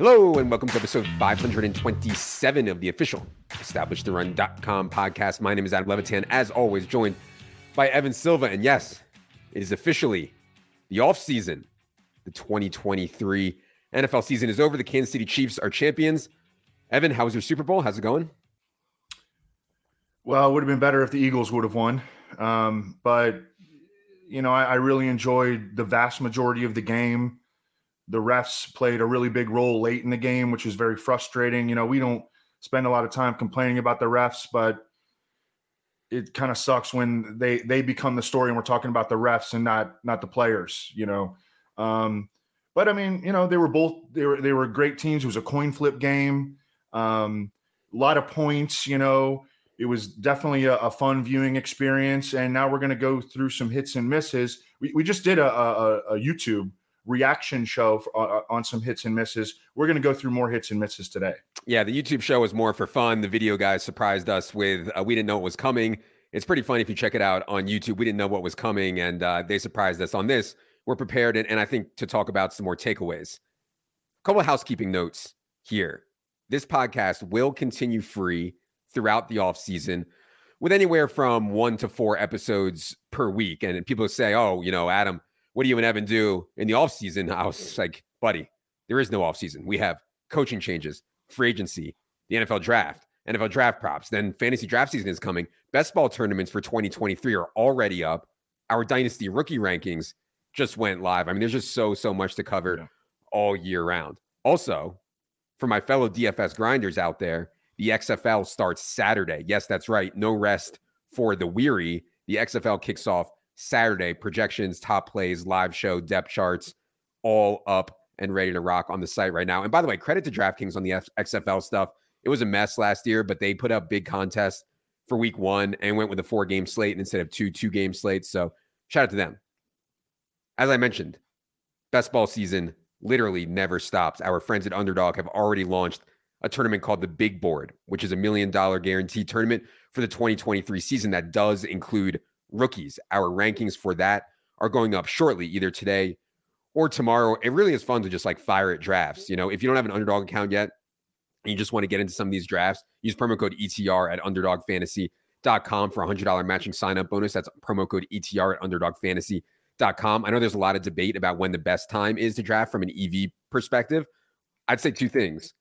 Hello, 0.00 0.38
and 0.38 0.48
welcome 0.50 0.70
to 0.70 0.76
episode 0.76 1.06
527 1.18 2.68
of 2.68 2.80
the 2.80 2.88
official 2.88 3.26
EstablishTheRun.com 3.50 4.88
podcast. 4.88 5.42
My 5.42 5.52
name 5.52 5.66
is 5.66 5.74
Adam 5.74 5.90
Levitan, 5.90 6.24
as 6.30 6.50
always, 6.50 6.86
joined 6.86 7.14
by 7.74 7.88
Evan 7.88 8.14
Silva. 8.14 8.46
And 8.46 8.64
yes, 8.64 9.02
it 9.52 9.62
is 9.62 9.72
officially 9.72 10.32
the 10.88 11.00
off 11.00 11.18
season. 11.18 11.66
The 12.24 12.30
2023 12.30 13.58
NFL 13.92 14.24
season 14.24 14.48
is 14.48 14.58
over. 14.58 14.78
The 14.78 14.84
Kansas 14.84 15.12
City 15.12 15.26
Chiefs 15.26 15.58
are 15.58 15.68
champions. 15.68 16.30
Evan, 16.88 17.10
how 17.10 17.26
was 17.26 17.34
your 17.34 17.42
Super 17.42 17.62
Bowl? 17.62 17.82
How's 17.82 17.98
it 17.98 18.00
going? 18.00 18.30
Well, 20.24 20.48
it 20.48 20.52
would 20.54 20.62
have 20.62 20.68
been 20.68 20.78
better 20.78 21.02
if 21.02 21.10
the 21.10 21.20
Eagles 21.20 21.52
would 21.52 21.64
have 21.64 21.74
won. 21.74 22.00
Um, 22.38 22.96
but, 23.02 23.42
you 24.26 24.40
know, 24.40 24.50
I, 24.50 24.64
I 24.64 24.74
really 24.76 25.08
enjoyed 25.08 25.76
the 25.76 25.84
vast 25.84 26.22
majority 26.22 26.64
of 26.64 26.74
the 26.74 26.80
game 26.80 27.39
the 28.10 28.18
refs 28.18 28.72
played 28.74 29.00
a 29.00 29.06
really 29.06 29.28
big 29.28 29.48
role 29.48 29.80
late 29.80 30.04
in 30.04 30.10
the 30.10 30.16
game, 30.16 30.50
which 30.50 30.66
is 30.66 30.74
very 30.74 30.96
frustrating. 30.96 31.68
You 31.68 31.74
know, 31.74 31.86
we 31.86 31.98
don't 31.98 32.24
spend 32.60 32.86
a 32.86 32.90
lot 32.90 33.04
of 33.04 33.10
time 33.10 33.34
complaining 33.34 33.78
about 33.78 34.00
the 34.00 34.06
refs, 34.06 34.46
but 34.52 34.78
it 36.10 36.34
kind 36.34 36.50
of 36.50 36.58
sucks 36.58 36.92
when 36.92 37.38
they 37.38 37.60
they 37.60 37.82
become 37.82 38.16
the 38.16 38.22
story 38.22 38.50
and 38.50 38.56
we're 38.56 38.62
talking 38.62 38.90
about 38.90 39.08
the 39.08 39.14
refs 39.14 39.54
and 39.54 39.64
not 39.64 39.96
not 40.04 40.20
the 40.20 40.26
players. 40.26 40.90
You 40.94 41.06
know, 41.06 41.36
um, 41.78 42.28
but 42.74 42.88
I 42.88 42.92
mean, 42.92 43.22
you 43.24 43.32
know, 43.32 43.46
they 43.46 43.56
were 43.56 43.68
both 43.68 43.94
they 44.12 44.26
were 44.26 44.40
they 44.40 44.52
were 44.52 44.66
great 44.66 44.98
teams. 44.98 45.22
It 45.22 45.28
was 45.28 45.36
a 45.36 45.42
coin 45.42 45.72
flip 45.72 46.00
game, 46.00 46.56
um, 46.92 47.52
a 47.94 47.96
lot 47.96 48.18
of 48.18 48.26
points. 48.26 48.86
You 48.86 48.98
know, 48.98 49.44
it 49.78 49.86
was 49.86 50.08
definitely 50.08 50.66
a, 50.66 50.76
a 50.76 50.90
fun 50.90 51.24
viewing 51.24 51.56
experience. 51.56 52.34
And 52.34 52.52
now 52.52 52.68
we're 52.68 52.80
going 52.80 52.90
to 52.90 52.96
go 52.96 53.20
through 53.20 53.50
some 53.50 53.70
hits 53.70 53.96
and 53.96 54.08
misses. 54.08 54.62
We, 54.80 54.92
we 54.94 55.04
just 55.04 55.24
did 55.24 55.38
a, 55.38 55.50
a, 55.50 55.98
a 56.10 56.18
YouTube 56.18 56.70
reaction 57.06 57.64
show 57.64 57.98
for, 57.98 58.16
uh, 58.16 58.42
on 58.50 58.64
some 58.64 58.82
hits 58.82 59.04
and 59.04 59.14
misses. 59.14 59.54
We're 59.74 59.86
going 59.86 59.96
to 59.96 60.02
go 60.02 60.14
through 60.14 60.30
more 60.30 60.50
hits 60.50 60.70
and 60.70 60.78
misses 60.78 61.08
today. 61.08 61.34
Yeah, 61.66 61.84
the 61.84 62.02
YouTube 62.02 62.22
show 62.22 62.40
was 62.40 62.54
more 62.54 62.72
for 62.72 62.86
fun. 62.86 63.20
The 63.20 63.28
video 63.28 63.56
guys 63.56 63.82
surprised 63.82 64.28
us 64.28 64.54
with 64.54 64.90
uh, 64.96 65.02
we 65.02 65.14
didn't 65.14 65.26
know 65.26 65.38
it 65.38 65.42
was 65.42 65.56
coming. 65.56 65.98
It's 66.32 66.44
pretty 66.44 66.62
funny 66.62 66.80
if 66.80 66.88
you 66.88 66.94
check 66.94 67.14
it 67.14 67.22
out 67.22 67.42
on 67.48 67.66
YouTube. 67.66 67.96
We 67.96 68.04
didn't 68.04 68.18
know 68.18 68.28
what 68.28 68.42
was 68.42 68.54
coming, 68.54 69.00
and 69.00 69.22
uh, 69.22 69.42
they 69.46 69.58
surprised 69.58 70.00
us 70.00 70.14
on 70.14 70.26
this. 70.26 70.54
We're 70.86 70.96
prepared, 70.96 71.36
and, 71.36 71.48
and 71.48 71.58
I 71.58 71.64
think 71.64 71.96
to 71.96 72.06
talk 72.06 72.28
about 72.28 72.52
some 72.52 72.64
more 72.64 72.76
takeaways. 72.76 73.38
A 73.38 74.24
couple 74.24 74.40
of 74.40 74.46
housekeeping 74.46 74.90
notes 74.90 75.34
here. 75.62 76.04
This 76.48 76.64
podcast 76.64 77.22
will 77.24 77.52
continue 77.52 78.00
free 78.00 78.54
throughout 78.92 79.28
the 79.28 79.38
off 79.38 79.56
season 79.56 80.06
with 80.60 80.72
anywhere 80.72 81.08
from 81.08 81.50
one 81.50 81.76
to 81.78 81.88
four 81.88 82.18
episodes 82.18 82.96
per 83.10 83.30
week. 83.30 83.62
And 83.62 83.84
people 83.86 84.08
say, 84.08 84.34
"Oh, 84.34 84.62
you 84.62 84.72
know, 84.72 84.90
Adam." 84.90 85.20
What 85.52 85.64
do 85.64 85.68
you 85.68 85.76
and 85.76 85.84
Evan 85.84 86.04
do 86.04 86.46
in 86.56 86.66
the 86.66 86.74
offseason? 86.74 87.30
I 87.30 87.46
was 87.46 87.76
like, 87.78 88.02
buddy, 88.20 88.48
there 88.88 89.00
is 89.00 89.10
no 89.10 89.20
offseason. 89.20 89.64
We 89.64 89.78
have 89.78 89.98
coaching 90.30 90.60
changes, 90.60 91.02
free 91.28 91.50
agency, 91.50 91.94
the 92.28 92.36
NFL 92.36 92.62
draft, 92.62 93.06
NFL 93.28 93.50
draft 93.50 93.80
props. 93.80 94.08
Then 94.08 94.34
fantasy 94.38 94.66
draft 94.66 94.92
season 94.92 95.08
is 95.08 95.18
coming. 95.18 95.46
Best 95.72 95.94
ball 95.94 96.08
tournaments 96.08 96.50
for 96.50 96.60
2023 96.60 97.34
are 97.34 97.48
already 97.56 98.04
up. 98.04 98.26
Our 98.70 98.84
dynasty 98.84 99.28
rookie 99.28 99.58
rankings 99.58 100.14
just 100.52 100.76
went 100.76 101.02
live. 101.02 101.28
I 101.28 101.32
mean, 101.32 101.40
there's 101.40 101.52
just 101.52 101.74
so, 101.74 101.94
so 101.94 102.14
much 102.14 102.34
to 102.36 102.44
cover 102.44 102.76
yeah. 102.78 102.86
all 103.32 103.56
year 103.56 103.84
round. 103.84 104.18
Also, 104.44 104.98
for 105.58 105.66
my 105.66 105.80
fellow 105.80 106.08
DFS 106.08 106.56
grinders 106.56 106.98
out 106.98 107.18
there, 107.18 107.50
the 107.78 107.90
XFL 107.90 108.46
starts 108.46 108.82
Saturday. 108.82 109.44
Yes, 109.46 109.66
that's 109.66 109.88
right. 109.88 110.14
No 110.16 110.32
rest 110.32 110.80
for 111.14 111.34
the 111.36 111.46
weary. 111.46 112.04
The 112.26 112.36
XFL 112.36 112.80
kicks 112.80 113.06
off 113.06 113.30
Saturday. 113.60 114.14
Projections, 114.14 114.80
top 114.80 115.10
plays, 115.10 115.44
live 115.46 115.74
show, 115.74 116.00
depth 116.00 116.30
charts, 116.30 116.74
all 117.22 117.62
up 117.66 117.96
and 118.18 118.34
ready 118.34 118.52
to 118.52 118.60
rock 118.60 118.86
on 118.88 119.00
the 119.00 119.06
site 119.06 119.32
right 119.32 119.46
now. 119.46 119.62
And 119.62 119.72
by 119.72 119.82
the 119.82 119.88
way, 119.88 119.96
credit 119.96 120.24
to 120.24 120.30
DraftKings 120.30 120.76
on 120.76 120.82
the 120.82 120.92
F- 120.92 121.08
XFL 121.18 121.62
stuff. 121.62 121.90
It 122.22 122.28
was 122.28 122.42
a 122.42 122.46
mess 122.46 122.78
last 122.78 123.06
year, 123.06 123.22
but 123.22 123.38
they 123.38 123.54
put 123.54 123.70
up 123.70 123.90
big 123.90 124.06
contests 124.06 124.64
for 125.06 125.16
week 125.18 125.38
one 125.38 125.76
and 125.80 125.96
went 125.96 126.10
with 126.10 126.20
a 126.20 126.22
four 126.22 126.46
game 126.46 126.66
slate 126.66 126.98
instead 126.98 127.20
of 127.20 127.30
two 127.30 127.50
two 127.50 127.70
game 127.70 127.92
slates. 127.92 128.30
So 128.30 128.52
shout 128.88 129.04
out 129.04 129.10
to 129.10 129.16
them. 129.16 129.38
As 130.56 130.70
I 130.70 130.76
mentioned, 130.76 131.18
best 131.92 132.12
ball 132.12 132.26
season 132.26 132.74
literally 133.02 133.46
never 133.46 133.78
stops. 133.78 134.20
Our 134.20 134.40
friends 134.40 134.66
at 134.66 134.72
Underdog 134.72 135.16
have 135.16 135.28
already 135.28 135.64
launched 135.64 136.02
a 136.42 136.48
tournament 136.48 136.82
called 136.82 137.00
the 137.00 137.08
Big 137.08 137.40
Board, 137.40 137.74
which 137.86 138.04
is 138.04 138.12
a 138.12 138.16
million 138.16 138.50
dollar 138.50 138.78
guarantee 138.78 139.24
tournament 139.24 139.62
for 139.92 140.00
the 140.00 140.08
2023 140.08 140.80
season 140.80 141.10
that 141.10 141.32
does 141.32 141.64
include 141.64 142.20
rookies. 142.52 142.98
Our 143.10 143.28
rankings 143.28 143.76
for 143.76 143.94
that 143.94 144.24
are 144.58 144.68
going 144.68 144.94
up 144.94 145.06
shortly, 145.06 145.46
either 145.46 145.70
today 145.70 146.16
or 146.74 146.88
tomorrow. 146.88 147.36
It 147.42 147.52
really 147.52 147.74
is 147.74 147.82
fun 147.82 148.02
to 148.02 148.08
just 148.08 148.24
like 148.24 148.38
fire 148.38 148.72
at 148.72 148.80
drafts. 148.80 149.28
You 149.28 149.36
know, 149.36 149.50
if 149.50 149.62
you 149.62 149.68
don't 149.68 149.76
have 149.76 149.86
an 149.86 149.90
underdog 149.90 150.24
account 150.24 150.52
yet 150.52 150.70
and 151.44 151.52
you 151.52 151.56
just 151.56 151.72
want 151.72 151.84
to 151.84 151.88
get 151.88 152.00
into 152.00 152.12
some 152.12 152.28
of 152.28 152.32
these 152.32 152.46
drafts, 152.46 152.82
use 153.02 153.14
promo 153.14 153.38
code 153.38 153.54
ETR 153.60 154.12
at 154.12 154.20
underdogfantasy.com 154.20 155.90
for 155.90 156.04
a 156.04 156.06
$100 156.06 156.46
matching 156.46 156.72
sign 156.72 156.98
up 156.98 157.08
bonus. 157.08 157.32
That's 157.32 157.48
promo 157.60 157.88
code 157.88 158.06
ETR 158.12 158.56
at 158.56 158.62
underdogfantasy.com. 158.62 160.24
I 160.24 160.30
know 160.30 160.38
there's 160.38 160.54
a 160.54 160.58
lot 160.58 160.76
of 160.76 160.82
debate 160.82 161.16
about 161.16 161.38
when 161.38 161.52
the 161.52 161.58
best 161.58 161.90
time 161.90 162.18
is 162.18 162.34
to 162.36 162.42
draft 162.42 162.70
from 162.70 162.82
an 162.82 162.90
EV 162.90 163.30
perspective. 163.50 164.04
I'd 164.68 164.80
say 164.80 164.90
two 164.90 165.08
things. 165.08 165.54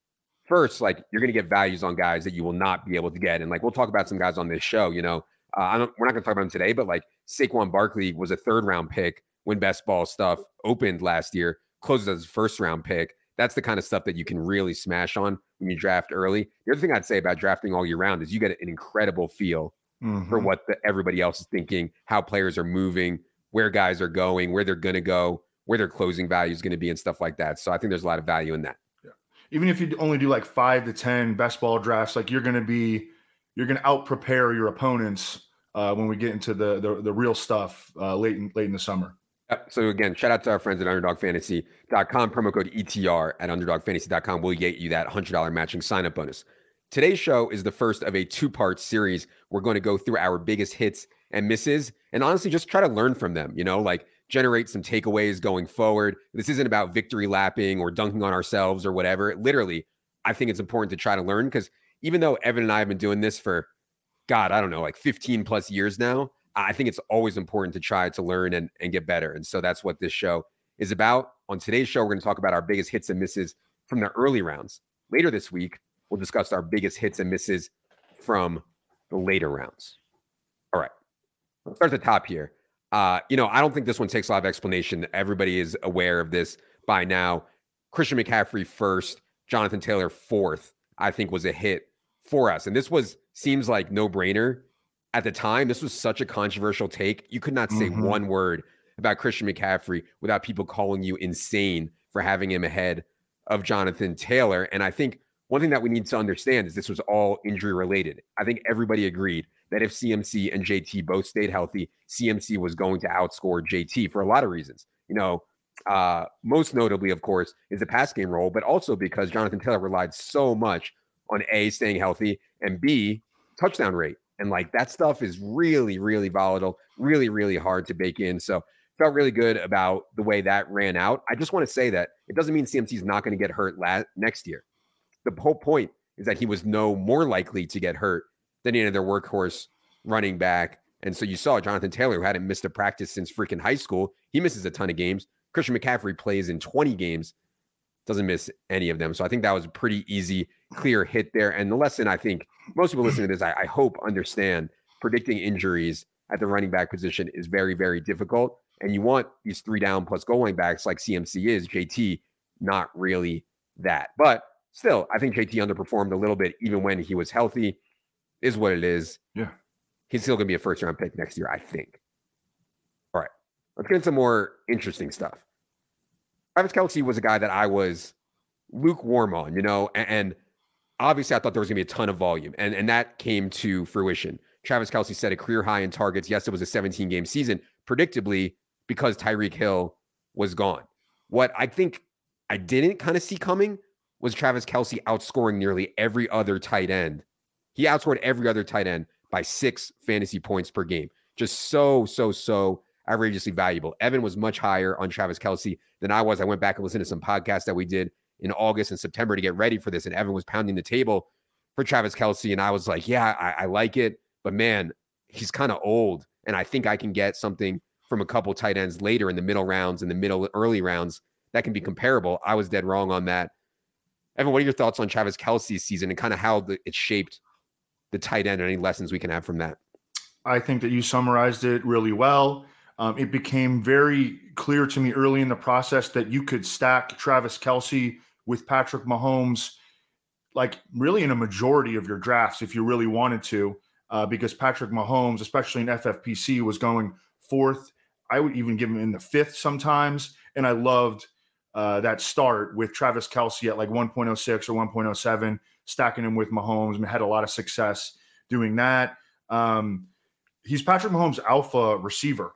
First, 0.46 0.82
like 0.82 1.04
you're 1.12 1.22
going 1.22 1.32
to 1.32 1.40
get 1.40 1.48
values 1.48 1.84
on 1.84 1.96
guys 1.96 2.24
that 2.24 2.34
you 2.34 2.44
will 2.44 2.54
not 2.54 2.86
be 2.86 2.96
able 2.96 3.12
to 3.12 3.20
get. 3.20 3.42
And 3.42 3.50
like 3.50 3.64
we'll 3.64 3.72
talk 3.72 3.88
about 3.90 4.10
some 4.10 4.18
guys 4.18 4.38
on 4.38 4.48
this 4.48 4.64
show, 4.64 4.92
you 4.92 5.02
know, 5.02 5.24
uh, 5.58 5.62
I 5.62 5.78
don't, 5.78 5.92
we're 5.98 6.06
not 6.06 6.14
going 6.14 6.24
to 6.24 6.26
talk 6.26 6.34
about 6.34 6.44
him 6.44 6.50
today, 6.50 6.74
but 6.74 6.88
like 6.88 7.04
Saquon 7.28 7.72
Barkley 7.72 8.14
was 8.14 8.32
a 8.32 8.38
third 8.38 8.66
round 8.66 8.90
pick 8.90 9.24
when 9.44 9.60
best 9.60 9.86
ball 9.86 10.06
stuff 10.06 10.40
opened 10.64 11.02
last 11.02 11.34
year, 11.34 11.60
closes 11.82 12.08
as 12.08 12.26
a 12.26 12.28
first 12.28 12.60
round 12.60 12.84
pick. 12.84 13.16
That's 13.38 13.56
the 13.56 13.62
kind 13.62 13.78
of 13.78 13.86
stuff 13.86 14.04
that 14.06 14.16
you 14.16 14.26
can 14.26 14.38
really 14.38 14.74
smash 14.74 15.16
on 15.16 15.40
when 15.60 15.70
you 15.70 15.78
draft 15.78 16.12
early. 16.12 16.50
The 16.66 16.74
other 16.74 16.82
thing 16.82 16.92
I'd 16.92 17.06
say 17.06 17.18
about 17.18 17.40
drafting 17.40 17.74
all 17.74 17.86
year 17.86 17.98
round 17.98 18.22
is 18.22 18.34
you 18.34 18.40
get 18.40 18.52
an 18.52 18.70
incredible 18.70 19.28
feel 19.28 19.74
mm-hmm. 20.04 20.30
for 20.30 20.40
what 20.40 20.66
the, 20.68 20.76
everybody 20.86 21.22
else 21.22 21.40
is 21.40 21.48
thinking, 21.48 21.90
how 22.06 22.22
players 22.22 22.58
are 22.58 22.64
moving, 22.64 23.20
where 23.52 23.70
guys 23.70 24.02
are 24.02 24.08
going, 24.08 24.52
where 24.52 24.64
they're 24.64 24.76
going 24.76 24.96
to 24.96 25.02
go, 25.02 25.42
where 25.66 25.78
their 25.78 25.88
closing 25.88 26.28
value 26.28 26.52
is 26.52 26.62
going 26.62 26.72
to 26.72 26.78
be, 26.78 26.90
and 26.90 27.00
stuff 27.00 27.22
like 27.22 27.38
that. 27.38 27.60
So 27.60 27.72
I 27.72 27.78
think 27.78 27.92
there's 27.92 28.04
a 28.04 28.08
lot 28.08 28.20
of 28.20 28.26
value 28.26 28.54
in 28.54 28.62
that. 28.64 28.78
Yeah. 29.04 29.12
Even 29.52 29.70
if 29.70 29.80
you 29.80 29.96
only 30.00 30.18
do 30.18 30.28
like 30.28 30.46
five 30.46 30.86
to 30.86 30.94
10 30.94 31.36
best 31.36 31.62
ball 31.62 31.80
drafts, 31.80 32.16
like 32.16 32.30
you're 32.30 32.42
going 32.42 32.56
to 32.56 32.62
be 32.62 33.08
you're 33.60 33.68
going 33.68 33.78
to 33.78 33.86
out 33.86 34.06
prepare 34.06 34.54
your 34.54 34.68
opponents 34.68 35.48
uh, 35.76 35.94
when 35.94 36.08
we 36.08 36.16
get 36.16 36.32
into 36.32 36.54
the 36.54 36.80
the, 36.80 37.02
the 37.02 37.12
real 37.12 37.36
stuff 37.36 37.92
uh, 38.00 38.16
late 38.16 38.38
in, 38.38 38.50
late 38.56 38.68
in 38.68 38.72
the 38.72 38.80
summer. 38.80 39.18
Yep. 39.50 39.66
So 39.70 39.90
again, 39.90 40.16
shout 40.16 40.32
out 40.32 40.46
to 40.46 40.52
our 40.52 40.60
friends 40.60 40.80
at 40.80 40.88
UnderdogFantasy.com. 40.88 42.30
Promo 42.30 42.54
code 42.54 42.72
ETR 42.72 43.34
at 43.42 43.50
UnderdogFantasy.com 43.50 44.42
will 44.42 44.56
get 44.56 44.78
you 44.78 44.88
that 44.90 45.08
$100 45.08 45.52
matching 45.52 45.82
sign-up 45.82 46.16
bonus. 46.16 46.46
Today's 46.90 47.20
show 47.20 47.50
is 47.50 47.64
the 47.64 47.72
first 47.72 48.04
of 48.04 48.16
a 48.16 48.24
two-part 48.24 48.80
series. 48.80 49.28
We're 49.50 49.60
going 49.60 49.74
to 49.74 49.82
go 49.82 49.98
through 49.98 50.18
our 50.18 50.38
biggest 50.38 50.76
hits 50.76 51.08
and 51.32 51.46
misses, 51.46 51.92
and 52.14 52.24
honestly, 52.24 52.50
just 52.50 52.70
try 52.70 52.80
to 52.80 52.88
learn 52.88 53.14
from 53.14 53.34
them. 53.34 53.52
You 53.58 53.66
know, 53.66 53.82
like 53.82 54.06
generate 54.30 54.70
some 54.70 54.82
takeaways 54.82 55.42
going 55.42 55.66
forward. 55.66 56.16
This 56.34 56.48
isn't 56.48 56.66
about 56.66 56.94
victory 56.94 57.28
lapping 57.28 57.82
or 57.82 57.92
dunking 57.92 58.24
on 58.24 58.32
ourselves 58.32 58.86
or 58.86 58.94
whatever. 58.94 59.36
Literally, 59.36 59.86
I 60.24 60.32
think 60.32 60.50
it's 60.50 60.62
important 60.62 60.92
to 60.92 60.96
try 60.96 61.18
to 61.18 61.22
learn 61.22 61.48
because 61.48 61.70
even 62.02 62.22
though 62.22 62.36
Evan 62.36 62.64
and 62.64 62.72
I 62.72 62.80
have 62.80 62.88
been 62.88 62.98
doing 62.98 63.22
this 63.22 63.40
for 63.40 63.68
God, 64.28 64.52
I 64.52 64.62
don't 64.62 64.70
know, 64.70 64.82
like 64.82 64.98
15 64.98 65.44
plus 65.44 65.72
years 65.72 66.00
now. 66.00 66.32
I 66.56 66.74
think 66.74 66.90
it's 66.90 67.00
always 67.10 67.38
important 67.38 67.74
to 67.74 67.80
try 67.80 68.10
to 68.10 68.22
learn 68.22 68.54
and, 68.54 68.70
and 68.82 68.92
get 68.92 69.06
better. 69.06 69.34
And 69.34 69.46
so 69.46 69.62
that's 69.62 69.84
what 69.84 70.00
this 70.00 70.12
show 70.12 70.44
is 70.78 70.92
about. 70.92 71.32
On 71.48 71.60
today's 71.60 71.88
show, 71.88 72.02
we're 72.02 72.10
going 72.10 72.20
to 72.20 72.24
talk 72.24 72.38
about 72.38 72.54
our 72.54 72.62
biggest 72.62 72.90
hits 72.90 73.10
and 73.10 73.20
misses 73.20 73.56
from 73.88 74.00
the 74.00 74.10
early 74.10 74.42
rounds. 74.42 74.82
Later 75.12 75.32
this 75.32 75.52
week, 75.52 75.80
we'll 76.10 76.20
discuss 76.20 76.52
our 76.52 76.62
biggest 76.62 76.98
hits 76.98 77.20
and 77.20 77.30
misses 77.30 77.70
from 78.16 78.62
the 79.10 79.18
later 79.18 79.50
rounds. 79.50 80.00
All 80.74 80.82
right. 80.82 80.92
Let's 81.66 81.78
start 81.78 81.94
at 81.94 82.00
the 82.00 82.06
top 82.06 82.26
here. 82.26 82.54
Uh, 82.92 83.20
you 83.30 83.38
know, 83.38 83.48
I 83.48 83.62
don't 83.62 83.74
think 83.74 83.86
this 83.86 84.00
one 84.00 84.08
takes 84.08 84.30
a 84.30 84.32
lot 84.32 84.40
of 84.40 84.46
explanation. 84.46 85.06
Everybody 85.14 85.60
is 85.60 85.78
aware 85.84 86.20
of 86.20 86.32
this 86.32 86.58
by 86.88 87.06
now. 87.06 87.44
Christian 87.92 88.18
McCaffrey 88.18 88.66
first, 88.66 89.22
Jonathan 89.48 89.80
Taylor 89.80 90.10
fourth, 90.10 90.74
I 90.98 91.12
think 91.12 91.32
was 91.32 91.46
a 91.46 91.52
hit 91.52 91.89
for 92.30 92.52
us. 92.52 92.68
And 92.68 92.76
this 92.76 92.92
was 92.92 93.18
seems 93.34 93.68
like 93.68 93.92
no 93.92 94.08
brainer 94.08 94.62
at 95.14 95.24
the 95.24 95.32
time. 95.32 95.68
This 95.68 95.82
was 95.82 95.94
such 95.94 96.22
a 96.22 96.26
controversial 96.26 96.88
take. 96.88 97.26
You 97.30 97.40
could 97.40 97.54
not 97.54 97.72
say 97.72 97.90
mm-hmm. 97.90 98.04
one 98.04 98.28
word 98.28 98.64
about 98.98 99.18
Christian 99.18 99.48
McCaffrey 99.48 100.04
without 100.22 100.44
people 100.44 100.66
calling 100.66 101.04
you 101.04 101.16
insane 101.18 101.90
for 102.12 102.22
having 102.22 102.52
him 102.52 102.64
ahead 102.64 103.04
of 103.48 103.64
Jonathan 103.64 104.16
Taylor. 104.16 104.64
And 104.72 104.84
I 104.84 104.92
think 104.92 105.20
one 105.48 105.62
thing 105.62 105.70
that 105.72 105.82
we 105.82 105.90
need 105.90 106.06
to 106.08 106.18
understand 106.18 106.68
is 106.68 106.76
this 106.76 106.90
was 106.90 107.00
all 107.02 107.40
injury 107.46 107.74
related. 107.74 108.22
I 108.38 108.44
think 108.44 108.62
everybody 108.70 109.08
agreed 109.08 109.48
that 109.72 109.82
if 109.82 109.92
CMC 109.92 110.54
and 110.54 110.66
JT 110.66 111.06
both 111.06 111.26
stayed 111.26 111.50
healthy, 111.50 111.90
CMC 112.08 112.58
was 112.58 112.76
going 112.76 113.00
to 113.02 113.08
outscore 113.08 113.64
JT 113.66 114.12
for 114.12 114.22
a 114.22 114.28
lot 114.28 114.44
of 114.44 114.50
reasons. 114.50 114.86
You 115.08 115.16
know, 115.16 115.44
uh, 115.88 116.26
most 116.44 116.76
notably, 116.76 117.10
of 117.10 117.22
course, 117.22 117.54
is 117.72 117.80
the 117.80 117.86
pass 117.86 118.14
game 118.14 118.30
role, 118.30 118.50
but 118.50 118.64
also 118.64 118.96
because 118.96 119.32
Jonathan 119.32 119.60
Taylor 119.60 119.80
relied 119.80 120.14
so 120.14 120.54
much 120.54 120.94
on 121.32 121.44
A, 121.52 121.70
staying 121.70 121.98
healthy, 121.98 122.40
and 122.62 122.80
B, 122.82 123.22
touchdown 123.60 123.94
rate. 123.94 124.18
And 124.40 124.50
like 124.50 124.72
that 124.72 124.90
stuff 124.90 125.22
is 125.22 125.38
really, 125.40 126.00
really 126.00 126.30
volatile, 126.30 126.78
really, 126.98 127.30
really 127.30 127.58
hard 127.58 127.86
to 127.88 127.94
bake 127.94 128.20
in. 128.20 128.40
So 128.40 128.62
felt 128.98 129.14
really 129.14 129.32
good 129.32 129.58
about 129.58 130.04
the 130.16 130.24
way 130.24 130.42
that 130.42 130.70
ran 130.70 130.98
out. 130.98 131.24
I 131.30 131.36
just 131.36 131.54
want 131.54 131.66
to 131.66 131.72
say 131.72 131.90
that 131.90 132.10
it 132.28 132.36
doesn't 132.36 132.54
mean 132.54 132.66
CMC 132.66 132.94
is 132.94 133.04
not 133.04 133.24
going 133.24 133.38
to 133.38 133.42
get 133.42 133.52
hurt 133.52 133.76
next 134.18 134.48
year. 134.48 134.64
The 135.26 135.42
whole 135.42 135.56
point 135.56 135.92
is 136.18 136.26
that 136.26 136.38
he 136.38 136.46
was 136.46 136.66
no 136.66 136.96
more 136.96 137.26
likely 137.26 137.66
to 137.68 137.80
get 137.80 137.96
hurt 137.96 138.24
than 138.64 138.76
any 138.76 138.88
other 138.88 139.02
workhorse 139.02 139.68
running 140.04 140.38
back. 140.38 140.80
And 141.04 141.16
so 141.16 141.24
you 141.24 141.38
saw 141.38 141.62
Jonathan 141.62 141.92
Taylor, 141.92 142.16
who 142.16 142.24
hadn't 142.24 142.46
missed 142.46 142.66
a 142.66 142.70
practice 142.70 143.12
since 143.12 143.32
freaking 143.32 143.62
high 143.62 143.76
school. 143.76 144.14
He 144.32 144.42
misses 144.42 144.66
a 144.66 144.72
ton 144.72 144.90
of 144.90 144.98
games. 144.98 145.28
Christian 145.54 145.78
McCaffrey 145.78 146.18
plays 146.18 146.50
in 146.50 146.60
20 146.60 146.94
games, 146.96 147.34
doesn't 148.06 148.26
miss 148.26 148.50
any 148.70 148.90
of 148.90 149.00
them. 149.00 149.14
So 149.14 149.24
I 149.24 149.30
think 149.30 149.44
that 149.44 149.52
was 149.52 149.66
pretty 149.68 150.04
easy, 150.14 150.50
clear 150.74 151.06
hit 151.06 151.32
there. 151.34 151.52
And 151.52 151.72
the 151.72 151.76
lesson 151.76 152.08
I 152.08 152.18
think 152.18 152.46
most 152.76 152.92
people 152.92 153.06
listening 153.06 153.28
to 153.28 153.34
this, 153.34 153.42
I, 153.42 153.54
I 153.62 153.66
hope 153.66 153.98
understand 154.06 154.70
predicting 155.02 155.38
injuries 155.38 156.06
at 156.32 156.40
the 156.40 156.48
running 156.48 156.70
back 156.70 156.90
position 156.92 157.30
is 157.34 157.48
very, 157.48 157.74
very 157.74 158.00
difficult. 158.00 158.58
And 158.82 158.94
you 158.94 159.02
want 159.02 159.28
these 159.44 159.62
three 159.62 159.80
down 159.80 160.06
plus 160.06 160.24
going 160.24 160.56
backs 160.56 160.86
like 160.86 160.98
CMC 160.98 161.48
is, 161.48 161.68
JT, 161.68 162.22
not 162.62 162.90
really 162.94 163.46
that. 163.78 164.10
But 164.18 164.44
still, 164.72 165.08
I 165.14 165.20
think 165.20 165.36
JT 165.36 165.54
underperformed 165.54 166.12
a 166.14 166.16
little 166.16 166.36
bit 166.36 166.56
even 166.62 166.84
when 166.84 167.00
he 167.02 167.16
was 167.16 167.32
healthy. 167.32 167.78
Is 168.42 168.58
what 168.58 168.72
it 168.72 168.86
is. 168.86 169.20
Yeah. 169.36 169.50
He's 170.08 170.22
still 170.22 170.38
going 170.38 170.46
to 170.46 170.48
be 170.48 170.54
a 170.54 170.60
first 170.60 170.82
round 170.82 170.98
pick 170.98 171.18
next 171.18 171.38
year, 171.38 171.50
I 171.52 171.60
think. 171.60 172.00
All 173.14 173.20
right. 173.20 173.30
Let's 173.76 173.90
get 173.90 173.96
into 173.96 174.06
some 174.06 174.16
more 174.16 174.54
interesting 174.70 175.12
stuff. 175.12 175.44
Travis 176.56 176.72
Kelce 176.72 177.02
was 177.02 177.18
a 177.18 177.22
guy 177.22 177.38
that 177.38 177.50
I 177.50 177.68
was 177.68 178.14
lukewarm 178.72 179.34
on, 179.34 179.56
you 179.56 179.62
know, 179.62 179.90
and, 179.94 180.08
and 180.08 180.36
obviously 181.00 181.36
I 181.36 181.40
thought 181.40 181.54
there 181.54 181.62
was 181.62 181.70
going 181.70 181.80
to 181.80 181.86
be 181.86 181.92
a 181.92 181.96
ton 181.96 182.10
of 182.10 182.18
volume, 182.18 182.54
and, 182.58 182.74
and 182.74 182.88
that 182.90 183.18
came 183.20 183.50
to 183.52 183.86
fruition. 183.86 184.40
Travis 184.64 184.90
Kelce 184.90 185.16
set 185.16 185.32
a 185.32 185.36
career 185.36 185.64
high 185.64 185.82
in 185.82 185.92
targets. 185.92 186.30
Yes, 186.30 186.48
it 186.48 186.52
was 186.52 186.62
a 186.62 186.66
17 186.66 187.10
game 187.10 187.26
season, 187.26 187.62
predictably, 187.88 188.56
because 188.88 189.16
Tyreek 189.18 189.54
Hill 189.54 189.96
was 190.36 190.54
gone. 190.54 190.84
What 191.30 191.52
I 191.58 191.66
think 191.68 192.04
I 192.50 192.58
didn't 192.58 192.98
kind 192.98 193.16
of 193.16 193.24
see 193.24 193.38
coming 193.38 193.78
was 194.20 194.34
Travis 194.34 194.66
Kelce 194.66 195.02
outscoring 195.04 195.56
nearly 195.56 195.94
every 195.98 196.30
other 196.30 196.60
tight 196.60 196.90
end. 196.90 197.24
He 197.74 197.86
outscored 197.86 198.18
every 198.18 198.48
other 198.48 198.64
tight 198.64 198.88
end 198.88 199.06
by 199.32 199.42
six 199.42 199.92
fantasy 200.06 200.40
points 200.40 200.72
per 200.72 200.84
game. 200.84 201.10
Just 201.38 201.70
so, 201.70 202.06
so, 202.06 202.32
so 202.32 202.84
outrageously 203.10 203.54
valuable. 203.54 203.96
Evan 204.02 204.22
was 204.22 204.36
much 204.36 204.60
higher 204.60 204.98
on 205.00 205.10
Travis 205.10 205.40
Kelce 205.40 205.78
than 206.02 206.12
I 206.12 206.22
was. 206.22 206.42
I 206.42 206.46
went 206.46 206.60
back 206.60 206.78
and 206.78 206.84
listened 206.84 207.02
to 207.02 207.10
some 207.10 207.22
podcasts 207.22 207.64
that 207.66 207.76
we 207.76 207.86
did 207.86 208.12
in 208.40 208.52
August 208.54 208.92
and 208.92 209.00
September 209.00 209.36
to 209.36 209.42
get 209.42 209.56
ready 209.56 209.78
for 209.78 209.92
this, 209.92 210.06
and 210.06 210.16
Evan 210.16 210.34
was 210.34 210.44
pounding 210.46 210.76
the 210.76 210.82
table 210.82 211.28
for 211.76 211.84
Travis 211.84 212.16
Kelce. 212.16 212.52
And 212.52 212.62
I 212.62 212.72
was 212.72 212.88
like, 212.88 213.08
yeah, 213.08 213.36
I, 213.40 213.64
I 213.64 213.66
like 213.66 213.98
it. 213.98 214.20
But 214.44 214.54
man, 214.54 214.92
he's 215.28 215.52
kind 215.52 215.72
of 215.72 215.80
old. 215.84 216.26
And 216.46 216.56
I 216.56 216.64
think 216.64 216.88
I 216.88 216.98
can 216.98 217.14
get 217.14 217.36
something 217.36 217.80
from 218.08 218.22
a 218.22 218.26
couple 218.26 218.54
tight 218.54 218.78
ends 218.78 219.02
later 219.02 219.30
in 219.30 219.36
the 219.36 219.42
middle 219.42 219.64
rounds, 219.66 220.02
in 220.02 220.10
the 220.10 220.16
middle 220.16 220.48
early 220.54 220.82
rounds 220.82 221.22
that 221.54 221.64
can 221.64 221.74
be 221.74 221.82
comparable. 221.82 222.40
I 222.46 222.56
was 222.56 222.70
dead 222.70 222.86
wrong 222.86 223.12
on 223.12 223.26
that. 223.26 223.52
Evan, 224.38 224.54
what 224.54 224.62
are 224.62 224.66
your 224.66 224.74
thoughts 224.74 225.00
on 225.00 225.08
Travis 225.08 225.36
Kelce's 225.36 225.84
season 225.84 226.10
and 226.10 226.18
kind 226.18 226.34
of 226.34 226.40
how 226.40 226.62
the, 226.62 226.78
it 226.86 226.96
shaped 226.96 227.40
the 228.12 228.20
tight 228.20 228.48
end 228.48 228.62
and 228.62 228.70
any 228.70 228.78
lessons 228.78 229.12
we 229.12 229.20
can 229.20 229.30
have 229.30 229.46
from 229.46 229.58
that? 229.58 229.78
I 230.46 230.60
think 230.60 230.82
that 230.82 230.90
you 230.90 231.02
summarized 231.02 231.64
it 231.64 231.86
really 231.86 232.14
well. 232.14 232.66
Um, 232.98 233.18
it 233.18 233.32
became 233.32 233.84
very 233.84 234.40
clear 234.56 234.86
to 234.88 235.00
me 235.00 235.14
early 235.14 235.42
in 235.42 235.50
the 235.50 235.56
process 235.56 236.10
that 236.10 236.28
you 236.28 236.44
could 236.44 236.66
stack 236.66 237.18
Travis 237.18 237.58
Kelce 237.58 238.18
with 238.50 238.68
Patrick 238.68 239.06
Mahomes, 239.06 239.76
like 240.56 240.80
really 240.96 241.24
in 241.24 241.32
a 241.32 241.36
majority 241.36 241.96
of 241.96 242.08
your 242.08 242.18
drafts 242.18 242.62
if 242.62 242.74
you 242.74 242.84
really 242.84 243.08
wanted 243.08 243.44
to, 243.44 243.78
uh, 244.10 244.26
because 244.26 244.54
Patrick 244.54 244.92
Mahomes, 244.92 245.40
especially 245.40 245.82
in 245.82 245.88
FFPC, 245.88 246.62
was 246.62 246.78
going 246.78 247.14
fourth 247.40 247.92
I 248.30 248.40
would 248.40 248.56
even 248.56 248.78
give 248.78 248.90
him 248.90 249.00
in 249.00 249.12
the 249.12 249.20
fifth 249.20 249.56
sometimes. 249.56 250.36
And 250.56 250.66
I 250.68 250.72
loved 250.72 251.26
uh, 251.74 252.02
that 252.02 252.22
start 252.22 252.76
with 252.76 252.94
Travis 252.94 253.28
Kelce 253.28 253.70
at 253.70 253.78
like 253.78 253.90
1.06 253.90 254.70
or 254.70 254.88
1.07, 254.88 255.60
stacking 255.86 256.24
him 256.24 256.36
with 256.36 256.52
Mahomes 256.52 256.96
and 256.96 257.06
had 257.06 257.22
a 257.22 257.26
lot 257.26 257.44
of 257.44 257.50
success 257.50 258.18
doing 258.50 258.76
that. 258.76 259.18
Um, 259.50 260.08
he's 260.64 260.84
Patrick 260.84 261.14
Mahomes' 261.14 261.40
alpha 261.44 261.98
receiver. 261.98 262.54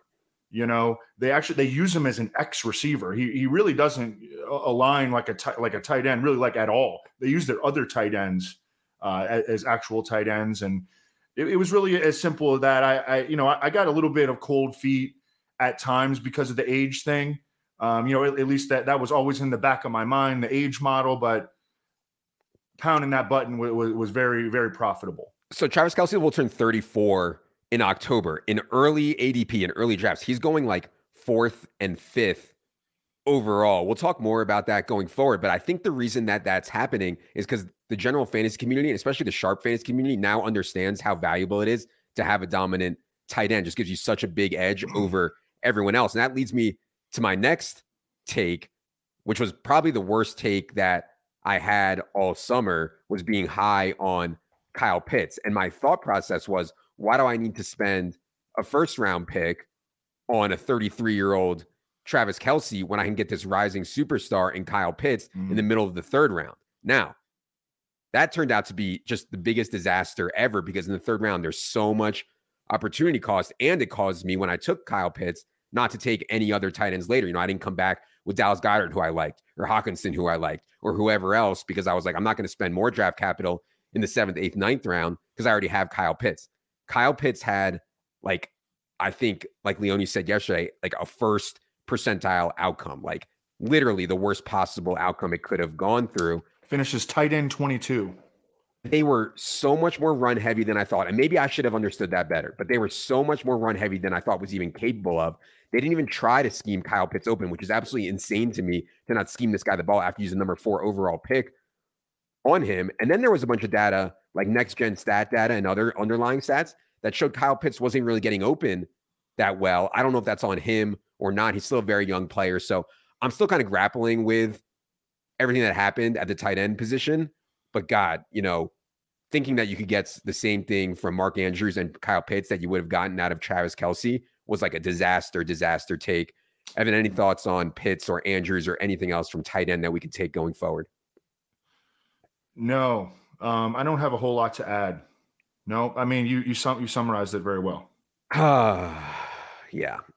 You 0.54 0.68
know, 0.68 0.98
they 1.18 1.32
actually 1.32 1.56
they 1.56 1.72
use 1.72 1.96
him 1.96 2.06
as 2.06 2.20
an 2.20 2.30
X 2.38 2.64
receiver. 2.64 3.12
He, 3.14 3.32
he 3.32 3.48
really 3.48 3.74
doesn't 3.74 4.20
uh, 4.48 4.52
align 4.54 5.10
like 5.10 5.28
a 5.28 5.34
t- 5.34 5.50
like 5.58 5.74
a 5.74 5.80
tight 5.80 6.06
end, 6.06 6.24
really 6.24 6.38
like 6.38 6.56
at 6.56 6.70
all. 6.70 7.02
They 7.20 7.28
use 7.28 7.48
their 7.48 7.66
other 7.66 7.88
tight 7.88 8.14
ends 8.14 8.60
uh, 9.02 9.42
as, 9.48 9.66
actual 9.66 10.04
tight 10.04 10.28
ends, 10.28 10.62
and 10.62 10.84
it, 11.36 11.48
it, 11.48 11.56
was 11.56 11.72
really 11.72 12.00
as 12.00 12.22
simple 12.22 12.54
as 12.54 12.62
that. 12.62 12.84
I, 12.84 12.98
I 12.98 13.18
you 13.24 13.36
know 13.36 13.48
I, 13.48 13.66
I 13.66 13.70
got 13.72 13.88
a 13.88 13.92
little 13.92 14.12
bit 14.12 14.30
of 14.30 14.40
cold 14.42 14.76
feet 14.76 15.16
at 15.60 15.80
times 15.80 16.20
because 16.20 16.52
of 16.52 16.56
the 16.56 16.72
age 16.72 17.02
thing. 17.02 17.40
Um, 17.80 18.06
you 18.06 18.14
know, 18.14 18.24
at, 18.24 18.40
at, 18.40 18.48
least 18.48 18.70
that 18.70 18.86
that 18.86 19.00
was 19.00 19.12
always 19.12 19.42
in 19.42 19.50
the 19.50 19.58
back 19.58 19.86
of 19.86 19.92
my 19.92 20.06
mind, 20.06 20.44
the 20.44 20.56
age 20.56 20.80
model, 20.82 21.16
but 21.16 21.52
pounding 22.78 23.10
that 23.10 23.28
button 23.28 23.58
was, 23.58 23.92
was 23.92 24.10
very, 24.12 24.50
very 24.50 24.72
profitable. 24.72 25.34
So 25.52 25.68
Travis 25.68 25.96
Kelce 25.96 26.20
will 26.22 26.32
turn 26.32 26.48
34 26.48 27.42
in 27.74 27.82
October 27.82 28.44
in 28.46 28.62
early 28.70 29.16
ADP 29.16 29.64
in 29.64 29.72
early 29.72 29.96
drafts. 29.96 30.22
He's 30.22 30.38
going 30.38 30.68
like 30.68 30.92
fourth 31.12 31.68
and 31.80 31.98
fifth 31.98 32.54
overall. 33.26 33.88
We'll 33.88 33.96
talk 33.96 34.22
more 34.22 34.44
about 34.44 34.68
that 34.68 34.86
going 34.86 35.08
forward, 35.08 35.42
but 35.42 35.50
I 35.50 35.58
think 35.58 35.82
the 35.82 35.90
reason 35.90 36.28
that 36.28 36.46
that's 36.46 36.70
happening 36.70 37.18
is 37.34 37.48
because 37.48 37.66
the 37.90 37.96
general 37.96 38.28
fantasy 38.28 38.58
community, 38.58 38.90
and 38.90 38.96
especially 38.96 39.24
the 39.24 39.32
sharp 39.32 39.64
fantasy 39.64 39.86
community, 39.86 40.16
now 40.16 40.44
understands 40.44 41.02
how 41.02 41.16
valuable 41.16 41.62
it 41.62 41.68
is 41.68 41.88
to 42.16 42.24
have 42.24 42.44
a 42.44 42.48
dominant 42.48 43.00
tight 43.28 43.52
end. 43.52 43.66
Just 43.66 43.76
gives 43.76 43.90
you 43.90 43.96
such 43.96 44.24
a 44.24 44.28
big 44.28 44.54
edge 44.54 44.86
over 44.96 45.34
everyone 45.64 45.96
else. 45.96 46.14
And 46.14 46.22
that 46.22 46.36
leads 46.36 46.54
me 46.54 46.78
to 47.14 47.22
my 47.22 47.34
next 47.34 47.82
take, 48.28 48.70
which 49.24 49.40
was 49.40 49.52
probably 49.52 49.90
the 49.90 50.00
worst 50.00 50.38
take 50.38 50.76
that 50.76 51.06
I 51.44 51.58
had 51.58 52.04
all 52.14 52.36
summer 52.36 52.98
was 53.10 53.24
being 53.24 53.48
high 53.48 53.96
on 54.00 54.38
Kyle 54.76 55.02
Pitts. 55.02 55.40
And 55.44 55.56
my 55.56 55.72
thought 55.72 56.04
process 56.04 56.48
was, 56.48 56.72
why 56.98 57.18
do 57.18 57.26
I 57.26 57.38
need 57.38 57.56
to 57.56 57.64
spend 57.64 58.18
a 58.58 58.64
first 58.64 58.98
round 58.98 59.28
pick 59.28 59.68
on 60.28 60.52
a 60.52 60.58
33 60.58 61.14
year 61.14 61.34
old 61.34 61.66
Travis 62.06 62.38
Kelce 62.38 62.84
when 62.84 63.00
I 63.00 63.06
can 63.06 63.16
get 63.16 63.30
this 63.30 63.46
rising 63.46 63.84
superstar 63.84 64.54
in 64.54 64.66
Kyle 64.66 64.94
Pitts 64.94 65.30
mm-hmm. 65.30 65.52
in 65.52 65.58
the 65.58 65.64
middle 65.64 65.86
of 65.86 65.94
the 65.94 66.02
third 66.02 66.32
round? 66.32 66.56
Now, 66.84 67.16
that 68.14 68.32
turned 68.32 68.52
out 68.52 68.66
to 68.68 68.74
be 68.74 69.02
just 69.06 69.32
the 69.32 69.38
biggest 69.38 69.72
disaster 69.72 70.32
ever 70.36 70.62
because 70.62 70.88
in 70.88 70.94
the 70.94 71.00
third 71.00 71.22
round, 71.22 71.44
there's 71.44 71.60
so 71.60 71.94
much 71.94 72.26
opportunity 72.70 73.20
cost. 73.20 73.52
And 73.60 73.82
it 73.82 73.88
caused 73.88 74.26
me 74.26 74.38
when 74.38 74.50
I 74.50 74.58
took 74.58 74.86
Kyle 74.86 75.10
Pitts 75.10 75.46
not 75.72 75.90
to 75.92 75.98
take 75.98 76.26
any 76.30 76.54
other 76.54 76.70
tight 76.70 76.94
ends 76.94 77.10
later. 77.10 77.28
You 77.28 77.34
know, 77.34 77.40
I 77.40 77.48
didn't 77.48 77.62
come 77.62 77.76
back 77.76 78.02
with 78.26 78.36
Dallas 78.36 78.60
Goedert, 78.60 78.94
who 78.94 79.02
I 79.02 79.10
liked, 79.10 79.42
or 79.58 79.68
Hockenson, 79.68 80.14
who 80.14 80.28
I 80.28 80.36
liked, 80.36 80.66
or 80.82 80.94
whoever 80.94 81.34
else, 81.34 81.64
because 81.64 81.88
I 81.88 81.94
was 81.94 82.06
like, 82.06 82.16
I'm 82.16 82.24
not 82.24 82.38
going 82.38 82.46
to 82.46 82.52
spend 82.52 82.74
more 82.74 82.92
draft 82.92 83.18
capital 83.18 83.64
in 83.94 84.02
the 84.02 84.08
seventh, 84.08 84.38
eighth, 84.38 84.56
ninth 84.56 84.86
round 84.86 85.18
because 85.36 85.48
I 85.48 85.52
already 85.52 85.68
have 85.68 85.90
Kyle 85.90 86.16
Pitts. 86.16 86.50
Kyle 86.88 87.14
Pitts 87.14 87.42
had 87.42 87.82
like, 88.22 88.50
I 89.00 89.12
think, 89.12 89.46
like 89.64 89.80
Leone 89.80 90.06
said 90.06 90.28
yesterday, 90.28 90.70
like 90.82 90.94
a 91.00 91.06
first 91.06 91.60
percentile 91.88 92.52
outcome, 92.58 93.02
like 93.02 93.28
literally 93.60 94.06
the 94.06 94.16
worst 94.16 94.46
possible 94.46 94.96
outcome 95.00 95.34
it 95.34 95.44
could 95.44 95.60
have 95.60 95.78
gone 95.78 96.08
through. 96.08 96.44
Finishes 96.62 97.06
tight 97.06 97.34
end 97.34 97.52
22 97.52 98.16
they 98.84 99.02
were 99.02 99.34
so 99.36 99.78
much 99.78 100.00
more 100.00 100.14
run 100.14 100.36
heavy 100.36 100.64
than 100.64 100.78
I 100.78 100.84
thought. 100.84 101.08
And 101.08 101.16
maybe 101.16 101.40
I 101.40 101.48
should 101.48 101.64
have 101.64 101.76
understood 101.76 102.12
that 102.12 102.28
better, 102.28 102.54
but 102.58 102.68
they 102.68 102.78
were 102.78 102.90
so 102.90 103.24
much 103.24 103.46
more 103.46 103.58
run 103.58 103.76
heavy 103.76 103.98
than 103.98 104.14
I 104.14 104.20
thought 104.20 104.42
was 104.42 104.54
even 104.54 104.72
capable 104.72 105.20
of. 105.20 105.38
They 105.72 105.80
didn't 105.80 105.94
even 105.94 106.06
try 106.06 106.44
to 106.44 106.52
scheme 106.52 106.82
Kyle 106.82 107.08
Pitts 107.08 107.28
open, 107.28 107.50
which 107.50 107.64
is 107.64 107.72
absolutely 107.72 108.10
insane 108.10 108.52
to 108.52 108.62
me 108.62 108.86
to 109.08 109.14
not 109.14 109.30
scheme 109.30 109.52
this 109.52 109.64
guy 109.64 109.76
the 109.76 109.84
ball 109.84 110.02
after 110.02 110.22
using 110.22 110.38
number 110.38 110.56
four 110.56 110.84
overall 110.84 111.18
pick 111.18 111.54
on 112.46 112.62
him. 112.62 112.92
And 113.00 113.10
then 113.10 113.22
there 113.22 113.32
was 113.32 113.44
a 113.44 113.48
bunch 113.48 113.64
of 113.64 113.72
data 113.72 114.14
like 114.34 114.48
next 114.48 114.76
gen 114.76 114.96
stat 114.96 115.32
data 115.32 115.54
and 115.54 115.68
other 115.68 115.98
underlying 116.00 116.40
stats 116.40 116.74
that 117.04 117.14
showed 117.14 117.34
Kyle 117.34 117.56
Pitts 117.56 117.80
wasn't 117.80 118.06
really 118.06 118.20
getting 118.20 118.44
open 118.44 118.88
that 119.38 119.60
well. 119.60 119.90
I 119.94 120.04
don't 120.04 120.12
know 120.12 120.20
if 120.20 120.26
that's 120.26 120.44
on 120.44 120.58
him 120.58 120.98
or 121.20 121.32
not. 121.32 121.54
He's 121.54 121.66
still 121.66 121.80
a 121.80 121.84
very 121.84 122.06
young 122.06 122.28
player. 122.28 122.60
So 122.60 122.86
I'm 123.22 123.32
still 123.32 123.48
kind 123.48 123.62
of 123.62 123.70
grappling 123.70 124.24
with 124.24 124.62
everything 125.40 125.64
that 125.64 125.76
happened 125.76 126.18
at 126.18 126.28
the 126.28 126.36
tight 126.36 126.58
end 126.58 126.78
position. 126.78 127.30
But 127.74 127.88
God, 127.88 128.24
you 128.32 128.42
know, 128.42 128.72
thinking 129.32 129.56
that 129.56 129.68
you 129.68 129.76
could 129.76 129.88
get 129.88 130.16
the 130.26 130.34
same 130.34 130.64
thing 130.64 130.96
from 130.96 131.16
Mark 131.16 131.38
Andrews 131.38 131.78
and 131.78 132.00
Kyle 132.02 132.22
Pitts 132.22 132.50
that 132.50 132.62
you 132.62 132.70
would 132.70 132.82
have 132.82 132.90
gotten 132.90 133.20
out 133.20 133.32
of 133.32 133.40
Travis 133.40 133.76
Kelce 133.76 134.22
was 134.46 134.62
like 134.62 134.74
a 134.74 134.80
disaster, 134.80 135.44
disaster 135.44 135.98
take. 135.98 136.34
Evan, 136.78 136.94
any 136.94 137.10
thoughts 137.10 137.48
on 137.48 137.72
Pitts 137.72 138.10
or 138.10 138.26
Andrews 138.28 138.68
or 138.68 138.78
anything 138.80 139.12
else 139.12 139.30
from 139.30 139.44
tight 139.44 139.70
end 139.70 139.84
that 139.84 139.92
we 139.92 140.00
could 140.00 140.14
take 140.14 140.34
going 140.34 140.54
forward? 140.54 140.88
No, 142.56 143.12
um, 143.42 143.76
I 143.76 143.84
don't 143.84 144.00
have 144.00 144.14
a 144.14 144.18
whole 144.18 144.36
lot 144.36 144.54
to 144.56 144.68
add. 144.68 145.02
No, 145.66 145.94
I 145.96 146.06
mean 146.06 146.26
you 146.26 146.40
you 146.40 146.54
sum, 146.54 146.82
you 146.82 146.88
summarized 146.88 147.34
it 147.34 147.40
very 147.40 147.60
well. 147.60 147.90
yeah, 148.36 149.00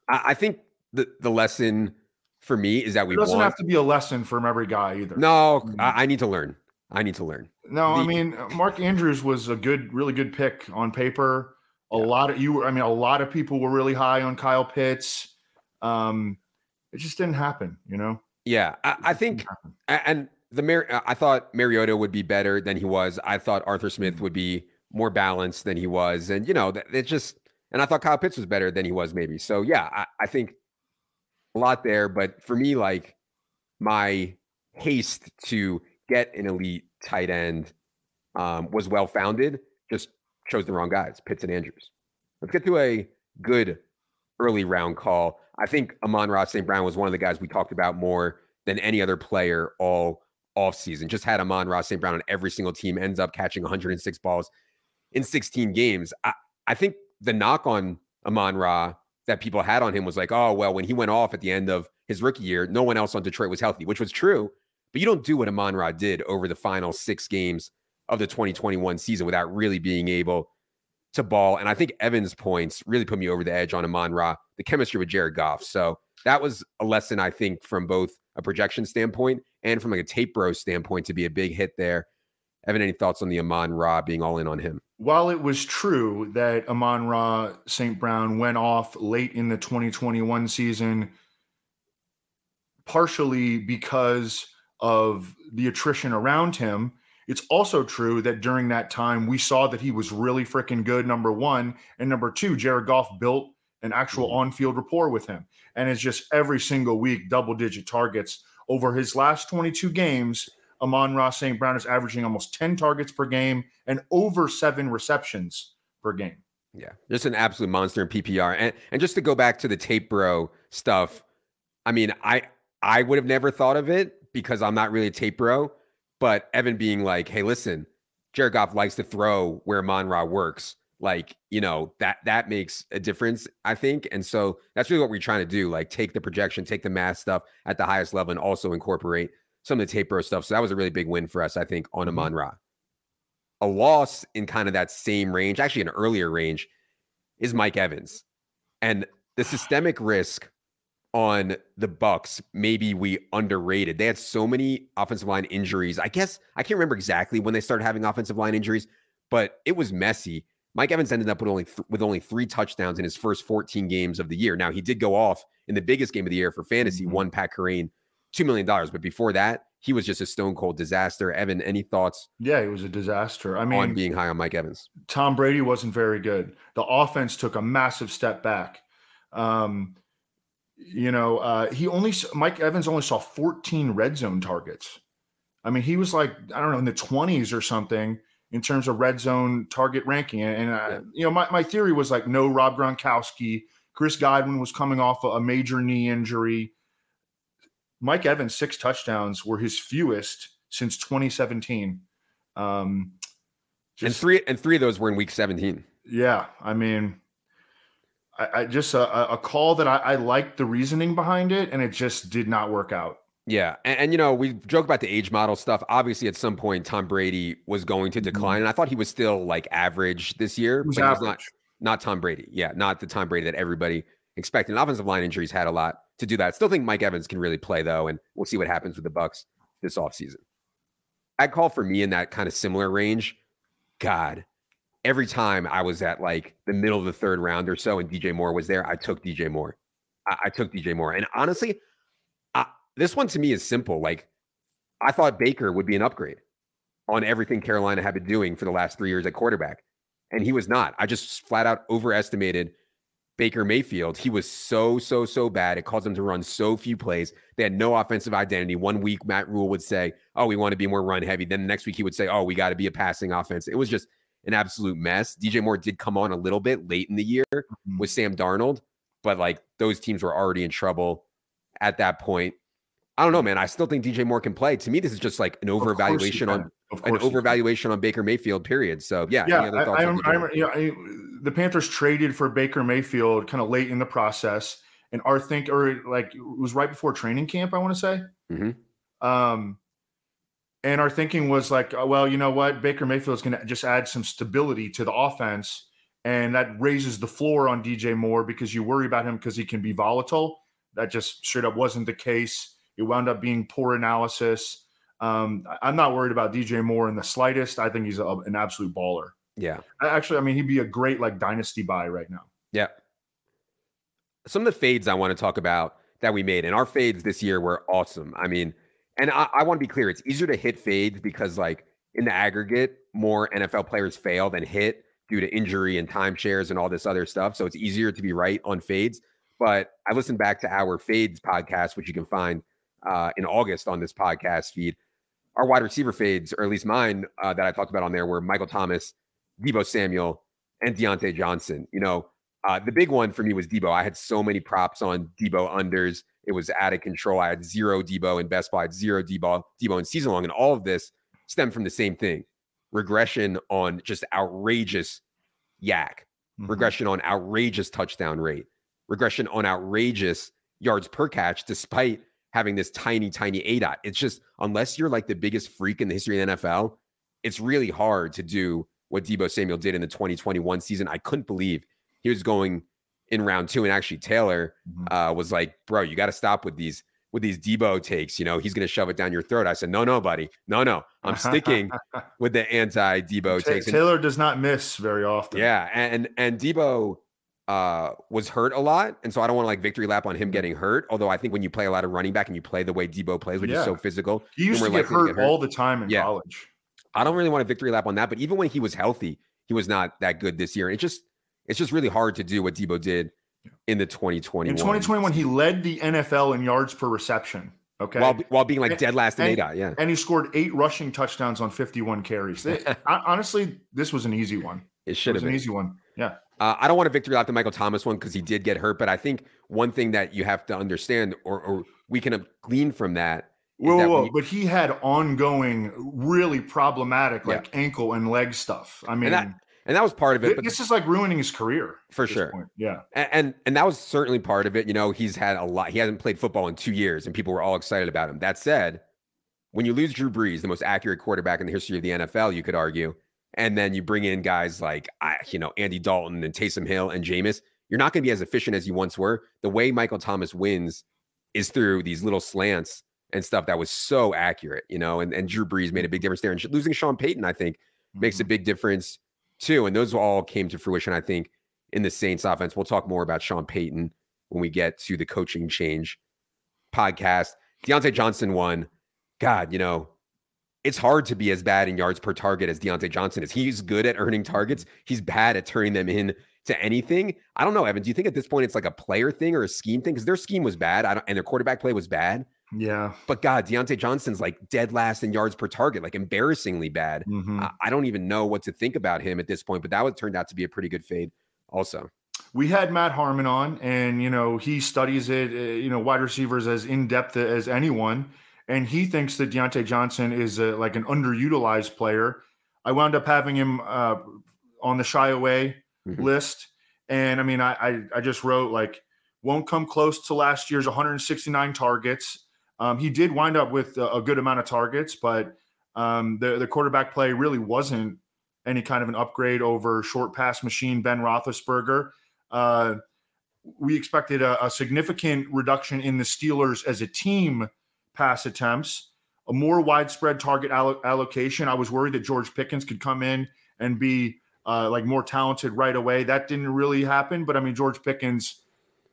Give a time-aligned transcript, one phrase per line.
[0.08, 0.58] I, I, think
[0.92, 1.94] the the lesson
[2.40, 3.44] for me is that we it doesn't want...
[3.44, 5.16] have to be a lesson from every guy either.
[5.16, 5.80] No, mm-hmm.
[5.80, 6.56] I, I need to learn.
[6.90, 7.48] I need to learn.
[7.68, 8.02] No, the...
[8.02, 11.56] I mean Mark Andrews was a good, really good pick on paper.
[11.92, 12.04] A yeah.
[12.04, 14.64] lot of you, were, I mean, a lot of people were really high on Kyle
[14.64, 15.34] Pitts.
[15.82, 16.38] Um,
[16.92, 18.20] it just didn't happen, you know.
[18.44, 19.44] Yeah, I, I think,
[19.86, 23.18] and the Mar- I thought Mariota would be better than he was.
[23.24, 24.22] I thought Arthur Smith mm-hmm.
[24.22, 27.38] would be more balanced than he was, and you know, it just.
[27.72, 29.38] And I thought Kyle Pitts was better than he was, maybe.
[29.38, 30.52] So yeah, I, I think
[31.56, 32.08] a lot there.
[32.08, 33.16] But for me, like
[33.80, 34.34] my
[34.72, 37.72] haste to get an elite tight end
[38.36, 39.58] um, was well founded.
[39.90, 40.10] Just
[40.48, 41.90] chose the wrong guys, Pitts and Andrews.
[42.40, 43.08] Let's get to a
[43.42, 43.78] good
[44.38, 45.40] early round call.
[45.58, 46.66] I think Amon-Ra St.
[46.66, 50.22] Brown was one of the guys we talked about more than any other player all
[50.56, 51.08] offseason.
[51.08, 52.00] Just had Amon-Ra St.
[52.00, 54.50] Brown on every single team, ends up catching 106 balls
[55.12, 56.12] in 16 games.
[56.24, 56.32] I,
[56.66, 58.94] I think the knock on Amon Ra
[59.26, 61.50] that people had on him was like, oh, well, when he went off at the
[61.50, 64.50] end of his rookie year, no one else on Detroit was healthy, which was true.
[64.92, 67.70] But you don't do what Amon Ra did over the final six games
[68.08, 70.50] of the 2021 season without really being able
[71.14, 71.56] to ball.
[71.56, 74.64] And I think Evan's points really put me over the edge on Amon Ra, the
[74.64, 75.62] chemistry with Jared Goff.
[75.62, 80.00] So that was a lesson, I think, from both a projection standpoint and from like
[80.00, 82.06] a tape bro standpoint to be a big hit there.
[82.66, 84.80] Evan, any thoughts on the Amon Ra being all in on him?
[84.98, 87.98] While it was true that Amon Ra St.
[87.98, 91.10] Brown went off late in the 2021 season,
[92.84, 94.46] partially because
[94.80, 96.92] of the attrition around him,
[97.28, 101.06] it's also true that during that time we saw that he was really freaking good.
[101.06, 103.50] Number one, and number two, Jared Goff built
[103.86, 104.38] an actual mm-hmm.
[104.38, 109.48] on-field rapport with him, and it's just every single week double-digit targets over his last
[109.48, 110.48] 22 games.
[110.82, 111.58] Amon-Ra St.
[111.58, 116.36] Brown is averaging almost 10 targets per game and over seven receptions per game.
[116.74, 118.54] Yeah, just an absolute monster in PPR.
[118.58, 121.24] And and just to go back to the tape bro stuff,
[121.86, 122.42] I mean, I
[122.82, 125.72] I would have never thought of it because I'm not really a tape bro.
[126.20, 127.86] But Evan being like, hey, listen,
[128.32, 130.76] Jared Goff likes to throw where Mon Ra works.
[130.98, 134.08] Like, you know, that that makes a difference, I think.
[134.12, 135.68] And so that's really what we're trying to do.
[135.68, 139.30] Like take the projection, take the math stuff at the highest level, and also incorporate
[139.62, 140.44] some of the tape bro stuff.
[140.44, 142.18] So that was a really big win for us, I think, on mm-hmm.
[142.18, 142.52] Amon Ra.
[143.60, 146.68] A loss in kind of that same range, actually an earlier range,
[147.38, 148.24] is Mike Evans.
[148.80, 150.48] And the systemic risk
[151.12, 153.96] on the bucks maybe we underrated.
[153.96, 155.98] They had so many offensive line injuries.
[155.98, 158.86] I guess I can't remember exactly when they started having offensive line injuries,
[159.30, 160.44] but it was messy.
[160.76, 163.88] Mike Evans ended up with only th- with only three touchdowns in his first 14
[163.88, 164.56] games of the year.
[164.56, 167.14] Now he did go off in the biggest game of the year for fantasy, mm-hmm.
[167.14, 167.88] one Pat Kerrane,
[168.32, 168.90] two million dollars.
[168.90, 171.32] But before that, he was just a stone cold disaster.
[171.32, 172.28] Evan, any thoughts?
[172.38, 173.56] Yeah, it was a disaster.
[173.56, 176.54] I mean, on being high on Mike Evans, Tom Brady wasn't very good.
[176.74, 178.82] The offense took a massive step back.
[179.32, 179.96] Um,
[180.76, 185.00] you know, uh, he only Mike Evans only saw 14 red zone targets.
[185.64, 188.18] I mean, he was like I don't know in the 20s or something
[188.52, 190.42] in terms of red zone target ranking.
[190.42, 193.62] And, and uh, you know, my, my theory was like no Rob Gronkowski.
[193.94, 196.72] Chris Godwin was coming off a major knee injury.
[198.00, 202.00] Mike Evans six touchdowns were his fewest since 2017.
[202.54, 203.12] Um,
[203.96, 205.82] just, and three and three of those were in week 17.
[206.04, 207.20] Yeah, I mean,
[208.38, 211.82] I, I just a, a, call that I, I liked the reasoning behind it, and
[211.82, 213.18] it just did not work out.
[213.48, 215.82] Yeah, and, and, you know we joke about the age model stuff.
[215.88, 218.24] Obviously, at some point, Tom Brady was going to mm-hmm.
[218.24, 221.20] decline, and I thought he was still like average this year, but average.
[221.22, 221.40] not
[221.80, 222.48] not Tom Brady.
[222.50, 224.02] Yeah, not the Tom Brady that everybody
[224.36, 224.72] expected.
[224.72, 226.56] And offensive line injuries had a lot to do that.
[226.56, 229.10] Still think Mike Evans can really play though, and we'll see what happens with the
[229.10, 229.46] Bucks
[229.80, 230.36] this offseason.
[231.38, 233.36] I'd call for me in that kind of similar range.
[234.00, 234.44] God,
[235.04, 238.10] every time I was at like the middle of the third round or so and
[238.10, 239.76] DJ Moore was there, I took DJ Moore.
[240.26, 241.12] I, I took DJ Moore.
[241.12, 241.76] And honestly, I,
[242.96, 244.00] this one to me is simple.
[244.00, 244.28] Like,
[245.00, 246.38] I thought Baker would be an upgrade
[247.08, 249.82] on everything Carolina had been doing for the last three years at quarterback.
[250.32, 250.94] And he was not.
[250.98, 252.72] I just flat out overestimated
[253.38, 254.16] Baker Mayfield.
[254.16, 255.78] He was so, so, so bad.
[255.78, 257.32] It caused them to run so few plays.
[257.56, 258.76] They had no offensive identity.
[258.76, 261.44] One week, Matt Rhule would say, Oh, we want to be more run heavy.
[261.44, 263.68] Then the next week, he would say, Oh, we got to be a passing offense.
[263.68, 264.08] It was just
[264.46, 265.36] an absolute mess.
[265.36, 267.98] DJ Moore did come on a little bit late in the year mm-hmm.
[267.98, 268.80] with Sam Darnold,
[269.22, 271.24] but like those teams were already in trouble
[271.80, 272.54] at that point.
[273.18, 273.56] I don't know, man.
[273.56, 274.76] I still think DJ Moore can play.
[274.76, 276.70] To me, this is just like an overvaluation on
[277.04, 278.64] an overvaluation on Baker Mayfield.
[278.64, 279.02] Period.
[279.02, 279.70] So yeah, yeah.
[279.70, 280.90] I, I, I, you know, I,
[281.42, 284.78] the Panthers traded for Baker Mayfield kind of late in the process,
[285.12, 287.72] and our think or like it was right before training camp.
[287.72, 288.22] I want to say.
[288.52, 289.26] Mm-hmm.
[289.26, 289.78] Um,
[290.86, 292.80] and our thinking was like, uh, well, you know what?
[292.80, 295.88] Baker Mayfield is going to just add some stability to the offense.
[296.24, 299.64] And that raises the floor on DJ Moore because you worry about him because he
[299.64, 300.60] can be volatile.
[300.94, 302.75] That just straight up wasn't the case.
[302.96, 304.84] It wound up being poor analysis.
[305.20, 307.78] Um, I'm not worried about DJ Moore in the slightest.
[307.78, 309.30] I think he's a, an absolute baller.
[309.56, 309.80] Yeah.
[310.02, 312.42] Actually, I mean, he'd be a great like dynasty buy right now.
[312.72, 312.88] Yeah.
[314.46, 317.22] some of the fades I want to talk about that we made, and our fades
[317.22, 318.34] this year were awesome.
[318.36, 318.74] I mean,
[319.18, 321.84] and I, I want to be clear, it's easier to hit fades because, like,
[322.14, 326.78] in the aggregate, more NFL players fail than hit due to injury and timeshares and
[326.78, 327.56] all this other stuff.
[327.56, 329.20] So it's easier to be right on fades.
[329.58, 332.62] But I listened back to our fades podcast, which you can find
[333.08, 334.96] uh, in August on this podcast feed.
[335.56, 338.26] Our wide receiver fades, or at least mine uh, that I talked about on there,
[338.26, 339.14] were Michael Thomas,
[339.62, 340.42] Deebo Samuel,
[340.82, 341.88] and Diontae Johnson.
[341.92, 342.28] You know,
[342.66, 343.90] uh, the big one for me was Deebo.
[343.90, 346.24] I had so many props on Deebo unders.
[346.46, 347.40] It was out of control.
[347.40, 350.44] I had zero Deebo in best ball, I had zero Deebo, Deebo in season long.
[350.44, 351.12] And all of this
[351.46, 352.44] stemmed from the same thing
[352.92, 355.20] regression on just outrageous
[355.82, 356.66] YAC, mm-hmm.
[356.66, 358.66] regression on outrageous touchdown rate,
[359.08, 362.20] regression on outrageous yards per catch, despite
[362.56, 363.96] having this tiny, tiny ADOT.
[364.02, 366.96] It's just, unless you're like the biggest freak in the history of the NFL,
[367.42, 371.06] it's really hard to do what Deebo Samuel did in the 2021 season.
[371.06, 371.84] I couldn't believe
[372.22, 372.82] he was going
[373.28, 373.84] in round two.
[373.84, 375.12] And actually, Taylor mm-hmm.
[375.14, 378.38] uh, was like, bro, you got to stop with these with these Deebo takes.
[378.38, 379.66] You know, he's going to shove it down your throat.
[379.66, 380.48] I said, no, no, buddy.
[380.66, 381.02] No, no.
[381.24, 381.90] I'm sticking
[382.40, 383.84] with the anti Deebo takes.
[383.84, 385.60] Taylor does not miss very often.
[385.60, 385.90] Yeah.
[385.92, 387.18] And, and Deebo
[387.68, 389.18] uh, was hurt a lot.
[389.24, 391.06] And so I don't want to like victory lap on him getting hurt.
[391.10, 392.92] Although I think when you play a lot of running back and you play the
[392.92, 393.80] way Deebo plays, which yeah.
[393.80, 396.10] is so physical, he used to get hurt, to get hurt, all the time in
[396.10, 396.22] yeah.
[396.22, 396.68] college.
[397.14, 398.28] I don't really want to victory lap on that.
[398.28, 400.88] But even when he was healthy, he was not that good this year.
[400.88, 401.22] And it just,
[401.66, 403.30] it's just really hard to do what Deebo did
[403.86, 404.68] in the 2021.
[404.68, 407.72] In 2021, he led the NFL in yards per reception.
[408.00, 408.20] Okay.
[408.20, 409.76] While, while being like dead last in ADOT.
[409.76, 409.94] Yeah.
[409.98, 412.66] And he scored eight rushing touchdowns on 51 carries.
[412.66, 414.82] It, honestly, this was an easy one.
[415.06, 415.96] It should have been an easy one.
[416.16, 416.34] Yeah.
[416.58, 418.78] Uh, I don't want to victory lap the Michael Thomas one because he did get
[418.78, 422.46] hurt, but I think one thing that you have to understand, or, or we can
[422.62, 423.50] glean from that.
[423.78, 427.80] Whoa, that whoa, you, but he had ongoing, really problematic, like yeah.
[427.80, 429.04] ankle and leg stuff.
[429.06, 429.52] I mean, that,
[429.84, 430.56] and that was part of it.
[430.56, 432.50] But this is like ruining his career for sure.
[432.52, 432.68] Point.
[432.78, 434.88] Yeah, and, and, and that was certainly part of it.
[434.88, 435.90] You know, he's had a lot.
[435.90, 438.38] He hasn't played football in two years, and people were all excited about him.
[438.38, 439.02] That said,
[439.72, 442.54] when you lose Drew Brees, the most accurate quarterback in the history of the NFL,
[442.54, 443.14] you could argue,
[443.56, 445.08] and then you bring in guys like
[445.48, 448.42] you know Andy Dalton and Taysom Hill and Jameis, you're not going to be as
[448.42, 449.44] efficient as you once were.
[449.62, 451.04] The way Michael Thomas wins
[451.54, 455.20] is through these little slants and stuff that was so accurate, you know.
[455.20, 457.76] And and Drew Brees made a big difference there, and losing Sean Payton, I think,
[457.76, 458.20] mm-hmm.
[458.20, 458.48] makes a mm-hmm.
[458.48, 459.18] big difference
[459.58, 459.86] too.
[459.86, 461.50] And those all came to fruition, I think,
[461.92, 462.76] in the Saints offense.
[462.76, 464.12] We'll talk more about Sean Payton
[464.50, 466.18] when we get to the coaching change
[466.94, 467.50] podcast.
[467.86, 468.88] Diontae Johnson won.
[469.38, 470.08] God, you know,
[470.86, 473.50] it's hard to be as bad in yards per target as Diontae Johnson is.
[473.50, 474.86] He's good at earning targets.
[475.04, 476.32] He's bad at turning them in
[476.66, 477.34] to anything.
[477.56, 478.04] I don't know, Evan.
[478.04, 480.14] Do you think at this point it's like a player thing or a scheme thing?
[480.14, 482.46] Because their scheme was bad, and their quarterback play was bad.
[482.72, 483.14] Yeah.
[483.26, 487.24] But God, Diontae Johnson's like dead last in yards per target, like embarrassingly bad.
[487.28, 487.60] Mm-hmm.
[487.60, 490.02] I, I, don't even know what to think about him at this point, but that
[490.02, 491.30] would turned out to be a pretty good fade
[491.68, 492.10] also.
[492.52, 496.20] We had Matt Harmon on, and, you know, he studies it, uh, you know, wide
[496.20, 498.30] receivers as in depth as anyone.
[498.68, 502.42] And he thinks that Diontae Johnson is a, like an underutilized player.
[502.84, 504.16] I wound up having him uh,
[504.82, 505.76] on the shy away
[506.06, 506.22] mm-hmm.
[506.22, 506.68] list.
[507.08, 509.02] And I mean, I, I, I just wrote like,
[509.42, 512.46] won't come close to last year's 169 targets
[512.78, 515.54] um, he did wind up with a, a good amount of targets, but
[515.94, 518.18] um, the the quarterback play really wasn't
[518.66, 522.10] any kind of an upgrade over short pass machine Ben Roethlisberger.
[522.50, 522.96] Uh,
[523.80, 527.68] we expected a, a, significant reduction in the Steelers as a team
[528.16, 529.10] pass attempts,
[529.48, 531.68] a more widespread target allo- allocation.
[531.68, 533.48] I was worried that George Pickens could come in
[533.78, 536.24] and be uh, like more talented right away.
[536.24, 538.60] That didn't really happen, but I mean George Pickens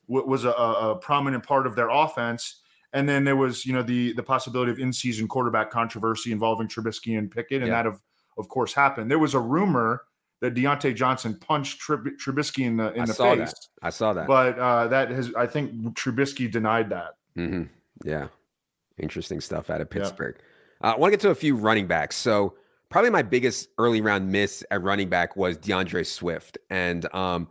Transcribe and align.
w- 0.07 0.27
was 0.27 0.45
a, 0.45 0.51
a 0.51 0.95
prominent 0.95 1.45
part 1.45 1.67
of 1.67 1.75
their 1.75 1.89
offense. 1.89 2.61
And 2.91 3.09
then 3.09 3.23
there 3.23 3.35
was, 3.35 3.65
you 3.65 3.73
know, 3.73 3.81
the 3.81 4.13
the 4.13 4.23
possibility 4.23 4.71
of 4.71 4.79
in-season 4.79 5.27
quarterback 5.27 5.71
controversy 5.71 6.31
involving 6.31 6.67
Trubisky 6.67 7.17
and 7.17 7.29
Pickett, 7.29 7.61
and 7.61 7.67
yeah. 7.67 7.83
that 7.83 7.87
of 7.87 7.99
of 8.37 8.49
course 8.49 8.73
happened. 8.73 9.09
There 9.09 9.19
was 9.19 9.33
a 9.33 9.39
rumor 9.39 10.03
that 10.41 10.53
Diontae 10.53 10.93
Johnson 10.93 11.35
punched 11.35 11.81
Trub- 11.81 12.17
Trubisky 12.23 12.65
in 12.65 12.77
the 12.77 12.91
in 12.93 13.01
I 13.01 13.05
the 13.05 13.13
face. 13.13 13.51
That. 13.51 13.67
I 13.81 13.89
saw 13.89 14.13
that, 14.13 14.27
but 14.27 14.59
uh, 14.59 14.87
that 14.89 15.09
has 15.09 15.33
I 15.35 15.47
think 15.47 15.73
Trubisky 15.95 16.51
denied 16.51 16.89
that. 16.91 17.15
Mm-hmm. 17.37 17.63
Yeah, 18.03 18.27
interesting 18.97 19.41
stuff 19.41 19.69
out 19.69 19.81
of 19.81 19.89
Pittsburgh. 19.89 20.35
Yeah. 20.81 20.89
Uh, 20.89 20.93
I 20.93 20.97
want 20.97 21.11
to 21.11 21.17
get 21.17 21.21
to 21.21 21.29
a 21.29 21.35
few 21.35 21.55
running 21.55 21.87
backs. 21.87 22.15
So 22.15 22.55
probably 22.89 23.09
my 23.09 23.21
biggest 23.21 23.69
early 23.77 24.01
round 24.01 24.31
miss 24.31 24.63
at 24.71 24.83
running 24.83 25.09
back 25.09 25.35
was 25.35 25.57
D'Andre 25.57 26.03
Swift, 26.03 26.57
and 26.69 27.13
um, 27.13 27.47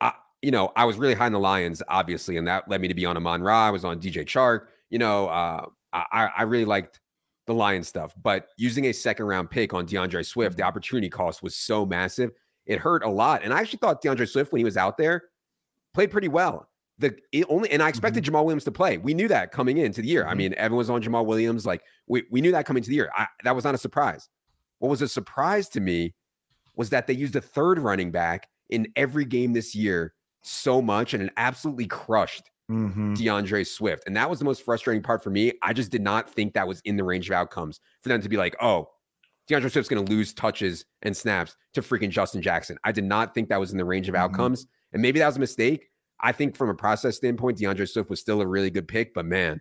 I, 0.00 0.12
you 0.42 0.50
know, 0.50 0.72
I 0.76 0.84
was 0.84 0.96
really 0.96 1.14
high 1.14 1.26
in 1.26 1.32
the 1.32 1.38
Lions, 1.38 1.82
obviously, 1.88 2.36
and 2.36 2.46
that 2.48 2.68
led 2.68 2.80
me 2.80 2.88
to 2.88 2.94
be 2.94 3.04
on 3.04 3.16
Amon 3.16 3.42
Ra. 3.42 3.66
I 3.66 3.70
was 3.70 3.84
on 3.84 4.00
DJ 4.00 4.24
Chark 4.24 4.66
you 4.90 4.98
know, 4.98 5.28
uh, 5.28 5.66
I, 5.92 6.30
I 6.36 6.42
really 6.42 6.64
liked 6.64 7.00
the 7.46 7.54
Lion 7.54 7.82
stuff, 7.82 8.12
but 8.22 8.48
using 8.58 8.86
a 8.86 8.92
second 8.92 9.26
round 9.26 9.50
pick 9.50 9.72
on 9.72 9.86
D'Andre 9.86 10.22
Swift, 10.22 10.56
the 10.56 10.62
mm-hmm. 10.62 10.68
opportunity 10.68 11.08
cost 11.08 11.42
was 11.42 11.56
so 11.56 11.86
massive. 11.86 12.32
It 12.66 12.78
hurt 12.78 13.02
a 13.02 13.08
lot. 13.08 13.42
And 13.42 13.54
I 13.54 13.60
actually 13.60 13.78
thought 13.78 14.02
D'Andre 14.02 14.26
Swift, 14.26 14.52
when 14.52 14.58
he 14.58 14.64
was 14.64 14.76
out 14.76 14.98
there, 14.98 15.22
played 15.94 16.10
pretty 16.10 16.28
well. 16.28 16.68
The 17.00 17.44
only 17.48 17.70
and 17.70 17.82
I 17.82 17.88
expected 17.88 18.24
mm-hmm. 18.24 18.34
Jamaal 18.34 18.44
Williams 18.44 18.64
to 18.64 18.72
play. 18.72 18.98
We 18.98 19.14
knew 19.14 19.28
that 19.28 19.52
coming 19.52 19.78
into 19.78 20.02
the 20.02 20.08
year. 20.08 20.22
Mm-hmm. 20.22 20.30
I 20.30 20.34
mean, 20.34 20.54
everyone's 20.56 20.90
on 20.90 21.02
Jamaal 21.02 21.26
Williams. 21.26 21.66
Like 21.66 21.82
we, 22.06 22.24
we 22.30 22.40
knew 22.40 22.52
that 22.52 22.66
coming 22.66 22.82
to 22.82 22.88
the 22.88 22.94
year. 22.94 23.10
I, 23.16 23.26
that 23.44 23.54
was 23.54 23.64
not 23.64 23.74
a 23.74 23.78
surprise. 23.78 24.28
What 24.78 24.88
was 24.88 25.02
a 25.02 25.08
surprise 25.08 25.68
to 25.70 25.80
me 25.80 26.14
was 26.76 26.90
that 26.90 27.06
they 27.06 27.14
used 27.14 27.36
a 27.36 27.40
third 27.40 27.78
running 27.78 28.10
back 28.10 28.48
in 28.68 28.86
every 28.96 29.24
game 29.24 29.52
this 29.52 29.74
year 29.74 30.14
so 30.42 30.80
much 30.80 31.12
and 31.12 31.22
it 31.22 31.32
absolutely 31.36 31.86
crushed 31.86 32.50
mm-hmm. 32.70 33.14
D'Andre 33.14 33.64
Swift. 33.64 34.04
And 34.06 34.16
that 34.16 34.30
was 34.30 34.38
the 34.38 34.44
most 34.44 34.64
frustrating 34.64 35.02
part 35.02 35.22
for 35.22 35.30
me. 35.30 35.52
I 35.62 35.72
just 35.72 35.90
did 35.90 36.02
not 36.02 36.30
think 36.30 36.54
that 36.54 36.66
was 36.66 36.80
in 36.84 36.96
the 36.96 37.04
range 37.04 37.28
of 37.28 37.34
outcomes 37.34 37.80
for 38.00 38.08
them 38.08 38.22
to 38.22 38.28
be 38.28 38.36
like, 38.36 38.56
oh, 38.60 38.88
D'Andre 39.48 39.68
Swift's 39.68 39.88
going 39.88 40.04
to 40.04 40.12
lose 40.12 40.32
touches 40.32 40.84
and 41.02 41.16
snaps 41.16 41.56
to 41.74 41.82
freaking 41.82 42.10
Justin 42.10 42.40
Jackson. 42.40 42.78
I 42.84 42.92
did 42.92 43.04
not 43.04 43.34
think 43.34 43.48
that 43.48 43.60
was 43.60 43.72
in 43.72 43.78
the 43.78 43.84
range 43.84 44.08
of 44.08 44.14
mm-hmm. 44.14 44.22
outcomes. 44.22 44.66
And 44.92 45.02
maybe 45.02 45.18
that 45.18 45.26
was 45.26 45.36
a 45.36 45.40
mistake. 45.40 45.89
I 46.22 46.32
think 46.32 46.56
from 46.56 46.68
a 46.68 46.74
process 46.74 47.16
standpoint, 47.16 47.58
D'Andre 47.58 47.86
Swift 47.86 48.10
was 48.10 48.20
still 48.20 48.40
a 48.40 48.46
really 48.46 48.70
good 48.70 48.88
pick, 48.88 49.14
but 49.14 49.24
man, 49.24 49.60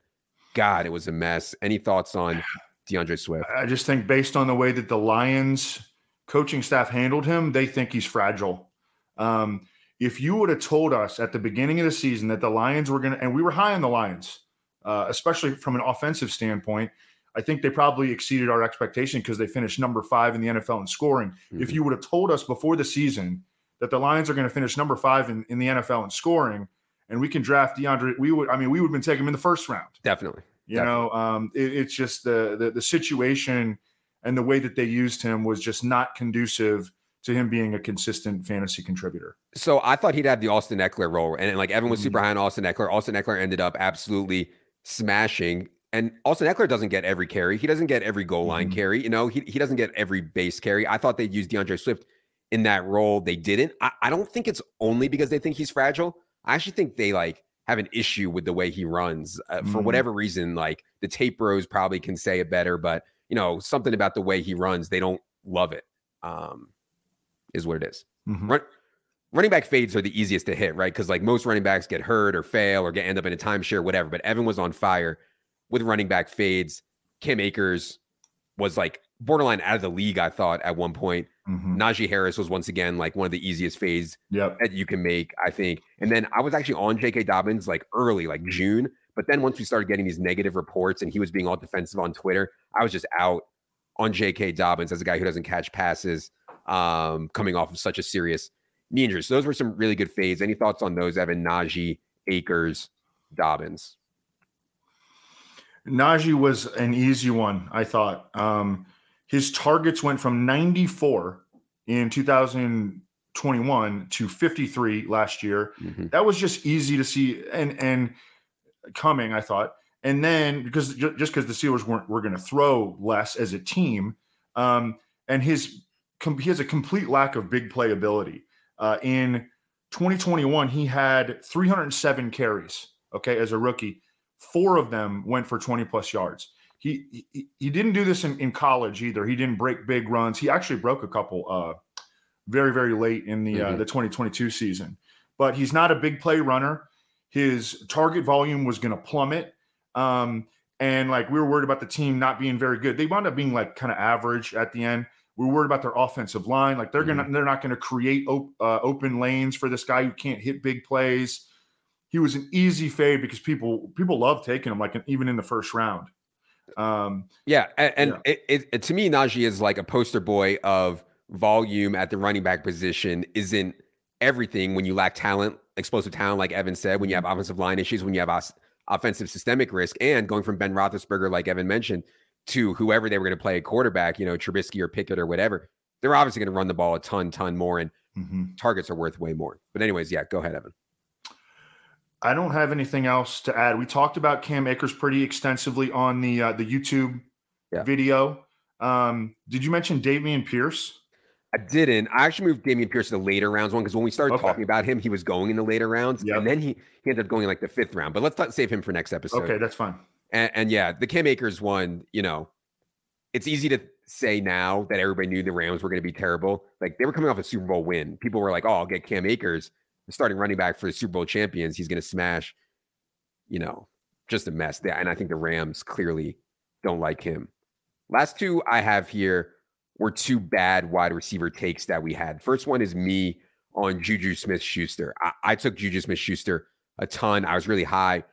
God, 0.53 0.85
it 0.85 0.91
was 0.91 1.07
a 1.07 1.11
mess. 1.11 1.55
Any 1.61 1.77
thoughts 1.77 2.15
on 2.15 2.43
D'Andre 2.87 3.15
Swift? 3.15 3.45
I 3.55 3.65
just 3.65 3.85
think 3.85 4.07
based 4.07 4.35
on 4.35 4.47
the 4.47 4.55
way 4.55 4.71
that 4.71 4.89
the 4.89 4.97
Lions 4.97 5.79
coaching 6.27 6.61
staff 6.61 6.89
handled 6.89 7.25
him, 7.25 7.51
they 7.51 7.65
think 7.65 7.93
he's 7.93 8.05
fragile. 8.05 8.69
Um, 9.17 9.67
if 9.99 10.21
you 10.21 10.35
would 10.35 10.49
have 10.49 10.59
told 10.59 10.93
us 10.93 11.19
at 11.19 11.33
the 11.33 11.39
beginning 11.39 11.79
of 11.79 11.85
the 11.85 11.91
season 11.91 12.29
that 12.29 12.39
the 12.39 12.49
Lions 12.49 12.89
were 12.89 12.99
going 12.99 13.13
to, 13.13 13.19
and 13.19 13.35
we 13.35 13.41
were 13.41 13.51
high 13.51 13.73
on 13.73 13.81
the 13.81 13.89
Lions, 13.89 14.39
uh, 14.85 15.05
especially 15.09 15.51
from 15.51 15.75
an 15.75 15.81
offensive 15.85 16.31
standpoint, 16.31 16.91
I 17.35 17.41
think 17.41 17.61
they 17.61 17.69
probably 17.69 18.11
exceeded 18.11 18.49
our 18.49 18.63
expectation 18.63 19.19
because 19.19 19.37
they 19.37 19.47
finished 19.47 19.79
number 19.79 20.01
five 20.01 20.35
in 20.35 20.41
the 20.41 20.47
NFL 20.47 20.81
in 20.81 20.87
scoring. 20.87 21.29
Mm-hmm. 21.29 21.61
If 21.61 21.71
you 21.71 21.83
would 21.83 21.93
have 21.93 22.01
told 22.01 22.31
us 22.31 22.43
before 22.43 22.75
the 22.75 22.85
season 22.85 23.43
that 23.79 23.89
the 23.89 23.99
Lions 23.99 24.29
are 24.29 24.33
going 24.33 24.47
to 24.47 24.53
finish 24.53 24.77
number 24.77 24.95
five 24.95 25.29
in, 25.29 25.45
in 25.49 25.59
the 25.59 25.67
NFL 25.67 26.03
in 26.03 26.09
scoring, 26.09 26.67
and 27.09 27.19
we 27.19 27.27
can 27.27 27.41
draft 27.41 27.77
D'Andre. 27.77 28.13
we 28.19 28.31
would, 28.31 28.49
I 28.49 28.57
mean, 28.57 28.69
we 28.69 28.81
would 28.81 28.87
have 28.87 28.93
been 28.93 29.01
taking 29.01 29.23
him 29.23 29.27
in 29.27 29.33
the 29.33 29.39
first 29.39 29.69
round. 29.69 29.87
Definitely. 30.03 30.43
You 30.67 30.75
Definitely. 30.75 31.01
know, 31.01 31.09
um, 31.11 31.51
it, 31.55 31.73
it's 31.73 31.95
just 31.95 32.23
the, 32.23 32.55
the 32.59 32.69
the 32.69 32.81
situation 32.81 33.79
and 34.23 34.37
the 34.37 34.43
way 34.43 34.59
that 34.59 34.75
they 34.75 34.83
used 34.83 35.21
him 35.21 35.43
was 35.43 35.59
just 35.59 35.83
not 35.83 36.13
conducive 36.15 36.91
to 37.23 37.33
him 37.33 37.49
being 37.49 37.73
a 37.75 37.79
consistent 37.79 38.45
fantasy 38.45 38.81
contributor. 38.81 39.35
So 39.55 39.81
I 39.83 39.95
thought 39.95 40.15
he'd 40.15 40.25
have 40.25 40.41
the 40.41 40.47
Austin 40.47 40.79
Ekeler 40.79 41.11
role, 41.11 41.35
and, 41.35 41.45
and 41.45 41.57
like 41.57 41.71
everyone 41.71 41.91
was 41.91 41.99
mm-hmm. 41.99 42.07
super 42.07 42.19
high 42.19 42.29
on 42.29 42.37
Austin 42.37 42.63
Ekeler. 42.63 42.91
Austin 42.91 43.15
Ekeler 43.15 43.39
ended 43.39 43.59
up 43.59 43.75
absolutely 43.79 44.51
smashing. 44.83 45.69
And 45.91 46.11
Austin 46.23 46.47
Ekeler 46.47 46.67
doesn't 46.67 46.89
get 46.89 47.03
every 47.03 47.25
carry. 47.25 47.57
He 47.57 47.65
doesn't 47.65 47.87
get 47.87 48.03
every 48.03 48.23
goal 48.23 48.45
line 48.45 48.67
mm-hmm. 48.67 48.75
carry. 48.75 49.03
You 49.03 49.09
know, 49.09 49.27
he, 49.27 49.41
he 49.47 49.57
doesn't 49.59 49.75
get 49.75 49.91
every 49.95 50.21
base 50.21 50.59
carry. 50.59 50.87
I 50.87 50.97
thought 50.97 51.17
they'd 51.17 51.33
use 51.33 51.47
D'Andre 51.47 51.77
Swift 51.77 52.05
in 52.51 52.63
that 52.63 52.85
role. 52.85 53.21
They 53.21 53.35
didn't. 53.35 53.73
I, 53.81 53.91
I 54.01 54.09
don't 54.09 54.29
think 54.29 54.47
it's 54.47 54.61
only 54.79 55.07
because 55.07 55.29
they 55.29 55.39
think 55.39 55.55
he's 55.55 55.71
fragile. 55.71 56.15
I 56.45 56.55
actually 56.55 56.73
think 56.73 56.95
they 56.95 57.13
like 57.13 57.43
have 57.67 57.77
an 57.77 57.89
issue 57.93 58.29
with 58.29 58.45
the 58.45 58.53
way 58.53 58.69
he 58.69 58.85
runs 58.85 59.39
uh, 59.49 59.57
mm-hmm. 59.57 59.71
for 59.71 59.81
whatever 59.81 60.11
reason. 60.11 60.55
Like 60.55 60.83
the 61.01 61.07
tape 61.07 61.37
bros 61.37 61.67
probably 61.67 61.99
can 61.99 62.17
say 62.17 62.39
it 62.39 62.49
better, 62.49 62.77
but 62.77 63.03
you 63.29 63.35
know, 63.35 63.59
something 63.59 63.93
about 63.93 64.15
the 64.15 64.21
way 64.21 64.41
he 64.41 64.55
runs, 64.55 64.89
they 64.89 64.99
don't 64.99 65.21
love 65.45 65.71
it. 65.71 65.83
Um, 66.23 66.69
is 67.53 67.65
what 67.65 67.77
it 67.77 67.89
is. 67.89 68.05
Mm-hmm. 68.27 68.51
Run, 68.51 68.61
running 69.31 69.51
back 69.51 69.65
fades 69.65 69.95
are 69.95 70.01
the 70.01 70.19
easiest 70.19 70.45
to 70.47 70.55
hit, 70.55 70.75
right? 70.75 70.91
Because 70.91 71.09
like 71.09 71.21
most 71.21 71.45
running 71.45 71.63
backs 71.63 71.87
get 71.87 72.01
hurt 72.01 72.35
or 72.35 72.43
fail 72.43 72.83
or 72.83 72.91
get 72.91 73.05
end 73.05 73.17
up 73.17 73.25
in 73.25 73.33
a 73.33 73.37
timeshare, 73.37 73.83
whatever. 73.83 74.09
But 74.09 74.21
Evan 74.21 74.45
was 74.45 74.59
on 74.59 74.71
fire 74.71 75.19
with 75.69 75.81
running 75.81 76.07
back 76.07 76.29
fades. 76.29 76.81
Cam 77.21 77.39
Akers 77.39 77.99
was 78.57 78.77
like 78.77 79.01
borderline 79.19 79.61
out 79.61 79.75
of 79.75 79.81
the 79.81 79.89
league, 79.89 80.17
I 80.17 80.29
thought, 80.29 80.61
at 80.63 80.75
one 80.75 80.93
point. 80.93 81.27
Mm-hmm. 81.49 81.81
Najee 81.81 82.07
Harris 82.07 82.37
was 82.37 82.49
once 82.49 82.67
again 82.67 82.97
like 82.97 83.15
one 83.15 83.25
of 83.25 83.31
the 83.31 83.47
easiest 83.47 83.79
fades 83.79 84.17
yep. 84.29 84.57
that 84.59 84.71
you 84.71 84.85
can 84.85 85.01
make, 85.01 85.33
I 85.43 85.49
think. 85.49 85.81
And 85.99 86.11
then 86.11 86.27
I 86.31 86.41
was 86.41 86.53
actually 86.53 86.75
on 86.75 86.99
J.K. 86.99 87.23
Dobbins 87.23 87.67
like 87.67 87.85
early, 87.93 88.27
like 88.27 88.43
June. 88.45 88.89
But 89.15 89.25
then 89.27 89.41
once 89.41 89.57
we 89.57 89.65
started 89.65 89.87
getting 89.87 90.05
these 90.05 90.19
negative 90.19 90.55
reports 90.55 91.01
and 91.01 91.11
he 91.11 91.19
was 91.19 91.31
being 91.31 91.47
all 91.47 91.57
defensive 91.57 91.99
on 91.99 92.13
Twitter, 92.13 92.51
I 92.79 92.83
was 92.83 92.91
just 92.91 93.07
out 93.17 93.47
on 93.97 94.13
J.K. 94.13 94.51
Dobbins 94.51 94.91
as 94.91 95.01
a 95.01 95.03
guy 95.03 95.17
who 95.17 95.25
doesn't 95.25 95.43
catch 95.43 95.71
passes 95.71 96.29
um, 96.67 97.29
coming 97.29 97.55
off 97.55 97.71
of 97.71 97.79
such 97.79 97.97
a 97.97 98.03
serious 98.03 98.51
knee 98.91 99.05
injury. 99.05 99.23
So 99.23 99.33
those 99.33 99.45
were 99.45 99.53
some 99.53 99.75
really 99.75 99.95
good 99.95 100.11
fades. 100.11 100.41
Any 100.41 100.53
thoughts 100.53 100.83
on 100.83 100.93
those, 100.93 101.17
Evan, 101.17 101.43
Najee, 101.43 101.97
Akers, 102.27 102.89
Dobbins? 103.33 103.97
Najee 105.87 106.33
was 106.33 106.67
an 106.67 106.93
easy 106.93 107.31
one, 107.31 107.67
I 107.71 107.83
thought. 107.83 108.29
Um, 108.35 108.85
his 109.29 109.51
targets 109.51 110.03
went 110.03 110.19
from 110.19 110.45
94 110.45 111.45
in 111.87 112.09
2021 112.09 114.07
to 114.09 114.27
53 114.27 115.07
last 115.07 115.43
year. 115.43 115.73
Mm-hmm. 115.81 116.07
That 116.07 116.25
was 116.25 116.37
just 116.37 116.65
easy 116.65 116.97
to 116.97 117.03
see 117.03 117.43
and 117.53 117.79
and 117.79 118.13
coming, 118.95 119.31
I 119.33 119.41
thought. 119.41 119.75
And 120.03 120.23
then 120.23 120.63
because 120.63 120.95
just 120.95 121.33
because 121.33 121.45
the 121.45 121.53
Steelers 121.53 121.85
weren't 121.85 122.09
were 122.09 122.21
going 122.21 122.35
to 122.35 122.41
throw 122.41 122.97
less 122.99 123.35
as 123.35 123.53
a 123.53 123.59
team, 123.59 124.15
um, 124.55 124.97
and 125.27 125.43
his 125.43 125.83
he 126.23 126.49
has 126.49 126.59
a 126.59 126.65
complete 126.65 127.07
lack 127.07 127.35
of 127.35 127.49
big 127.49 127.71
playability. 127.71 128.41
Uh, 128.77 128.97
in 129.03 129.47
2021, 129.91 130.69
he 130.69 130.85
had 130.85 131.43
307 131.45 132.31
carries. 132.31 132.87
Okay, 133.13 133.37
as 133.37 133.51
a 133.51 133.57
rookie, 133.57 134.01
four 134.37 134.77
of 134.77 134.89
them 134.89 135.23
went 135.25 135.45
for 135.45 135.59
20 135.59 135.85
plus 135.85 136.13
yards. 136.13 136.51
He 136.79 137.25
he, 137.31 137.47
he 137.59 137.69
didn't 137.69 137.93
do 137.93 138.03
this 138.03 138.23
in, 138.23 138.39
in 138.39 138.51
college 138.51 139.03
either. 139.03 139.25
He 139.25 139.35
didn't 139.35 139.57
break 139.57 139.85
big 139.85 140.09
runs. 140.09 140.39
He 140.39 140.49
actually 140.49 140.79
broke 140.79 141.03
a 141.03 141.07
couple 141.07 141.45
uh, 141.49 141.73
very 142.47 142.73
very 142.73 142.93
late 142.93 143.25
in 143.25 143.43
the 143.43 143.61
uh, 143.61 143.65
mm-hmm. 143.65 143.75
uh, 143.75 143.77
the 143.77 143.85
2022 143.85 144.49
season. 144.49 144.97
But 145.37 145.55
he's 145.55 145.71
not 145.71 145.91
a 145.91 145.95
big 145.95 146.19
play 146.19 146.39
runner. 146.39 146.89
His 147.29 147.85
target 147.87 148.25
volume 148.25 148.65
was 148.65 148.79
going 148.79 148.91
to 148.91 149.01
plummet. 149.01 149.53
Um, 149.95 150.47
and 150.79 151.11
like 151.11 151.29
we 151.29 151.39
were 151.39 151.49
worried 151.49 151.63
about 151.63 151.79
the 151.79 151.85
team 151.85 152.19
not 152.19 152.39
being 152.39 152.57
very 152.57 152.79
good. 152.79 152.97
They 152.97 153.05
wound 153.05 153.27
up 153.27 153.35
being 153.35 153.53
like 153.53 153.75
kind 153.75 153.91
of 153.91 153.97
average 153.97 154.53
at 154.53 154.71
the 154.71 154.83
end. 154.83 155.05
We 155.35 155.45
are 155.45 155.51
worried 155.51 155.65
about 155.65 155.81
their 155.81 155.93
offensive 155.95 156.47
line. 156.47 156.77
Like 156.77 156.91
they're 156.91 157.03
gonna, 157.03 157.23
mm-hmm. 157.23 157.33
they're 157.33 157.45
not 157.45 157.61
gonna 157.61 157.75
create 157.75 158.27
op- 158.27 158.51
uh, 158.59 158.79
open 158.81 159.19
lanes 159.19 159.55
for 159.55 159.69
this 159.69 159.83
guy 159.83 160.03
who 160.03 160.11
can't 160.11 160.39
hit 160.39 160.63
big 160.63 160.83
plays. 160.83 161.45
He 162.09 162.19
was 162.19 162.35
an 162.35 162.49
easy 162.51 162.89
fade 162.89 163.21
because 163.21 163.39
people 163.39 163.91
people 163.95 164.19
love 164.19 164.43
taking 164.45 164.71
him, 164.71 164.79
like 164.79 164.95
even 165.07 165.27
in 165.27 165.35
the 165.35 165.43
first 165.43 165.73
round. 165.73 166.07
Um, 166.77 167.25
yeah, 167.45 167.67
and, 167.77 167.93
and 167.97 168.09
yeah. 168.25 168.33
It, 168.47 168.69
it, 168.71 168.81
to 168.83 168.93
me, 168.93 169.09
Najee 169.09 169.45
is 169.45 169.61
like 169.61 169.77
a 169.77 169.83
poster 169.83 170.19
boy 170.19 170.57
of 170.63 171.03
volume 171.29 171.95
at 171.95 172.09
the 172.09 172.17
running 172.17 172.43
back 172.43 172.63
position. 172.63 173.25
Isn't 173.35 173.75
everything 174.21 174.75
when 174.75 174.85
you 174.85 174.93
lack 174.93 175.15
talent, 175.15 175.57
explosive 175.77 176.11
talent, 176.11 176.39
like 176.39 176.51
Evan 176.51 176.75
said, 176.75 176.99
when 176.99 177.09
you 177.09 177.15
have 177.15 177.23
mm-hmm. 177.23 177.33
offensive 177.33 177.59
line 177.59 177.79
issues, 177.79 178.03
when 178.03 178.13
you 178.13 178.19
have 178.19 178.29
os- 178.29 178.53
offensive 178.87 179.29
systemic 179.29 179.71
risk, 179.71 179.95
and 180.01 180.27
going 180.27 180.43
from 180.43 180.57
Ben 180.57 180.73
Roethlisberger, 180.73 181.31
like 181.31 181.47
Evan 181.47 181.67
mentioned, 181.67 182.03
to 182.47 182.73
whoever 182.73 183.09
they 183.09 183.17
were 183.17 183.25
going 183.25 183.37
to 183.37 183.41
play 183.41 183.57
a 183.57 183.61
quarterback, 183.61 184.19
you 184.19 184.25
know, 184.25 184.37
Trubisky 184.37 184.81
or 184.81 184.87
Pickett 184.87 185.19
or 185.19 185.25
whatever, 185.25 185.69
they're 186.01 186.15
obviously 186.15 186.39
going 186.39 186.51
to 186.51 186.57
run 186.57 186.67
the 186.67 186.73
ball 186.73 186.95
a 186.95 186.99
ton, 186.99 187.31
ton 187.31 187.55
more, 187.55 187.79
and 187.79 187.91
mm-hmm. 188.17 188.45
targets 188.59 188.89
are 188.89 188.95
worth 188.95 189.19
way 189.19 189.33
more. 189.33 189.59
But 189.73 189.81
anyways, 189.81 190.11
yeah, 190.11 190.23
go 190.29 190.39
ahead, 190.39 190.55
Evan. 190.55 190.71
I 192.21 192.33
don't 192.33 192.51
have 192.51 192.71
anything 192.71 193.05
else 193.05 193.41
to 193.41 193.57
add. 193.57 193.79
We 193.79 193.85
talked 193.85 194.17
about 194.17 194.41
Cam 194.41 194.67
Akers 194.67 194.91
pretty 194.91 195.23
extensively 195.23 195.91
on 195.91 196.21
the 196.21 196.41
uh, 196.41 196.51
the 196.53 196.65
YouTube 196.65 197.21
yeah. 197.71 197.83
video. 197.83 198.45
Um, 198.79 199.35
did 199.47 199.63
you 199.63 199.71
mention 199.71 200.01
Dameon 200.01 200.45
Pierce? 200.45 200.99
I 201.53 201.57
didn't. 201.57 202.07
I 202.13 202.25
actually 202.25 202.47
moved 202.47 202.63
Dameon 202.63 202.91
Pierce 202.91 203.07
to 203.09 203.17
the 203.17 203.23
later 203.23 203.49
rounds 203.49 203.73
one 203.73 203.83
because 203.83 203.95
when 203.95 204.03
we 204.05 204.11
started 204.11 204.35
okay. 204.35 204.45
talking 204.45 204.63
about 204.63 204.85
him, 204.85 204.99
he 204.99 205.09
was 205.09 205.23
going 205.23 205.49
in 205.49 205.55
the 205.55 205.63
later 205.63 205.87
rounds, 205.87 206.23
yep. 206.23 206.37
and 206.37 206.47
then 206.47 206.59
he 206.59 206.75
he 207.03 207.09
ended 207.09 207.25
up 207.25 207.29
going 207.29 207.43
in 207.43 207.47
like 207.47 207.61
the 207.61 207.67
fifth 207.67 207.95
round. 207.95 208.13
But 208.13 208.21
let's 208.21 208.37
not 208.37 208.53
save 208.53 208.69
him 208.69 208.81
for 208.81 208.91
next 208.91 209.13
episode. 209.13 209.43
Okay, 209.43 209.57
that's 209.57 209.75
fine. 209.75 209.95
And, 210.31 210.51
and, 210.53 210.71
yeah, 210.71 210.91
the 210.91 211.07
Cam 211.07 211.25
Akers 211.25 211.59
one, 211.59 212.05
you 212.11 212.21
know, 212.21 212.49
it's 213.33 213.47
easy 213.47 213.67
to 213.69 213.79
say 214.05 214.39
now 214.39 214.85
that 214.91 214.99
everybody 214.99 215.27
knew 215.27 215.41
the 215.41 215.51
Rams 215.51 215.81
were 215.81 215.89
going 215.89 216.01
to 216.01 216.07
be 216.07 216.11
terrible. 216.11 216.65
Like 216.81 216.99
they 216.99 217.05
were 217.05 217.13
coming 217.13 217.31
off 217.31 217.39
a 217.39 217.43
Super 217.43 217.65
Bowl 217.65 217.83
win. 217.83 218.17
People 218.17 218.41
were 218.41 218.51
like, 218.51 218.65
"Oh, 218.65 218.73
I'll 218.73 218.85
get 218.85 219.05
Cam 219.05 219.25
Akers, 219.25 219.71
the 220.09 220.13
starting 220.13 220.37
running 220.37 220.57
back 220.57 220.79
for 220.79 220.87
the 220.87 220.91
Super 220.91 221.11
Bowl 221.11 221.25
champions. 221.25 221.77
He's 221.77 221.87
going 221.87 222.01
to 222.01 222.07
smash." 222.07 222.55
You 223.47 223.59
know, 223.59 223.87
just 224.27 224.47
a 224.47 224.51
mess. 224.51 224.79
And 224.81 225.07
I 225.07 225.15
think 225.15 225.29
the 225.29 225.35
Rams 225.35 225.83
clearly 225.83 226.37
don't 226.83 226.99
like 226.99 227.21
him. 227.21 227.47
Last 228.09 228.39
two 228.39 228.61
I 228.69 228.81
have 228.81 229.07
here 229.07 229.51
were 229.97 230.11
two 230.11 230.39
bad 230.39 230.89
wide 230.89 231.13
receiver 231.13 231.49
takes 231.49 231.85
that 231.85 232.01
we 232.01 232.13
had. 232.13 232.41
First 232.41 232.67
one 232.67 232.81
is 232.81 232.95
me 232.95 233.39
on 233.75 234.01
Juju 234.01 234.33
Smith 234.35 234.61
Schuster. 234.61 235.13
I, 235.21 235.31
I 235.43 235.55
took 235.55 235.75
Juju 235.75 236.01
Smith 236.01 236.19
Schuster 236.19 236.67
a 236.97 237.05
ton. 237.07 237.45
I 237.45 237.55
was 237.55 237.67
really 237.67 237.83
high 237.83 238.23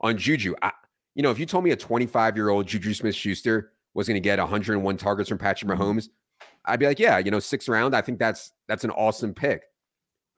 on 0.00 0.16
Juju. 0.16 0.54
I, 0.62 0.72
you 1.14 1.22
know, 1.22 1.30
if 1.30 1.38
you 1.38 1.46
told 1.46 1.64
me 1.64 1.70
a 1.70 1.76
25 1.76 2.36
year 2.36 2.48
old 2.48 2.66
Juju 2.66 2.94
Smith 2.94 3.14
Schuster 3.14 3.72
was 3.94 4.06
going 4.06 4.14
to 4.14 4.20
get 4.20 4.38
101 4.38 4.96
targets 4.96 5.28
from 5.28 5.38
Patrick. 5.38 5.70
Mahomes, 5.70 6.08
I'd 6.64 6.80
be 6.80 6.86
like, 6.86 6.98
yeah, 6.98 7.18
you 7.18 7.30
know, 7.30 7.40
sixth 7.40 7.68
round. 7.68 7.94
I 7.94 8.00
think 8.00 8.18
that's 8.18 8.52
that's 8.68 8.84
an 8.84 8.90
awesome 8.90 9.34
pick. 9.34 9.62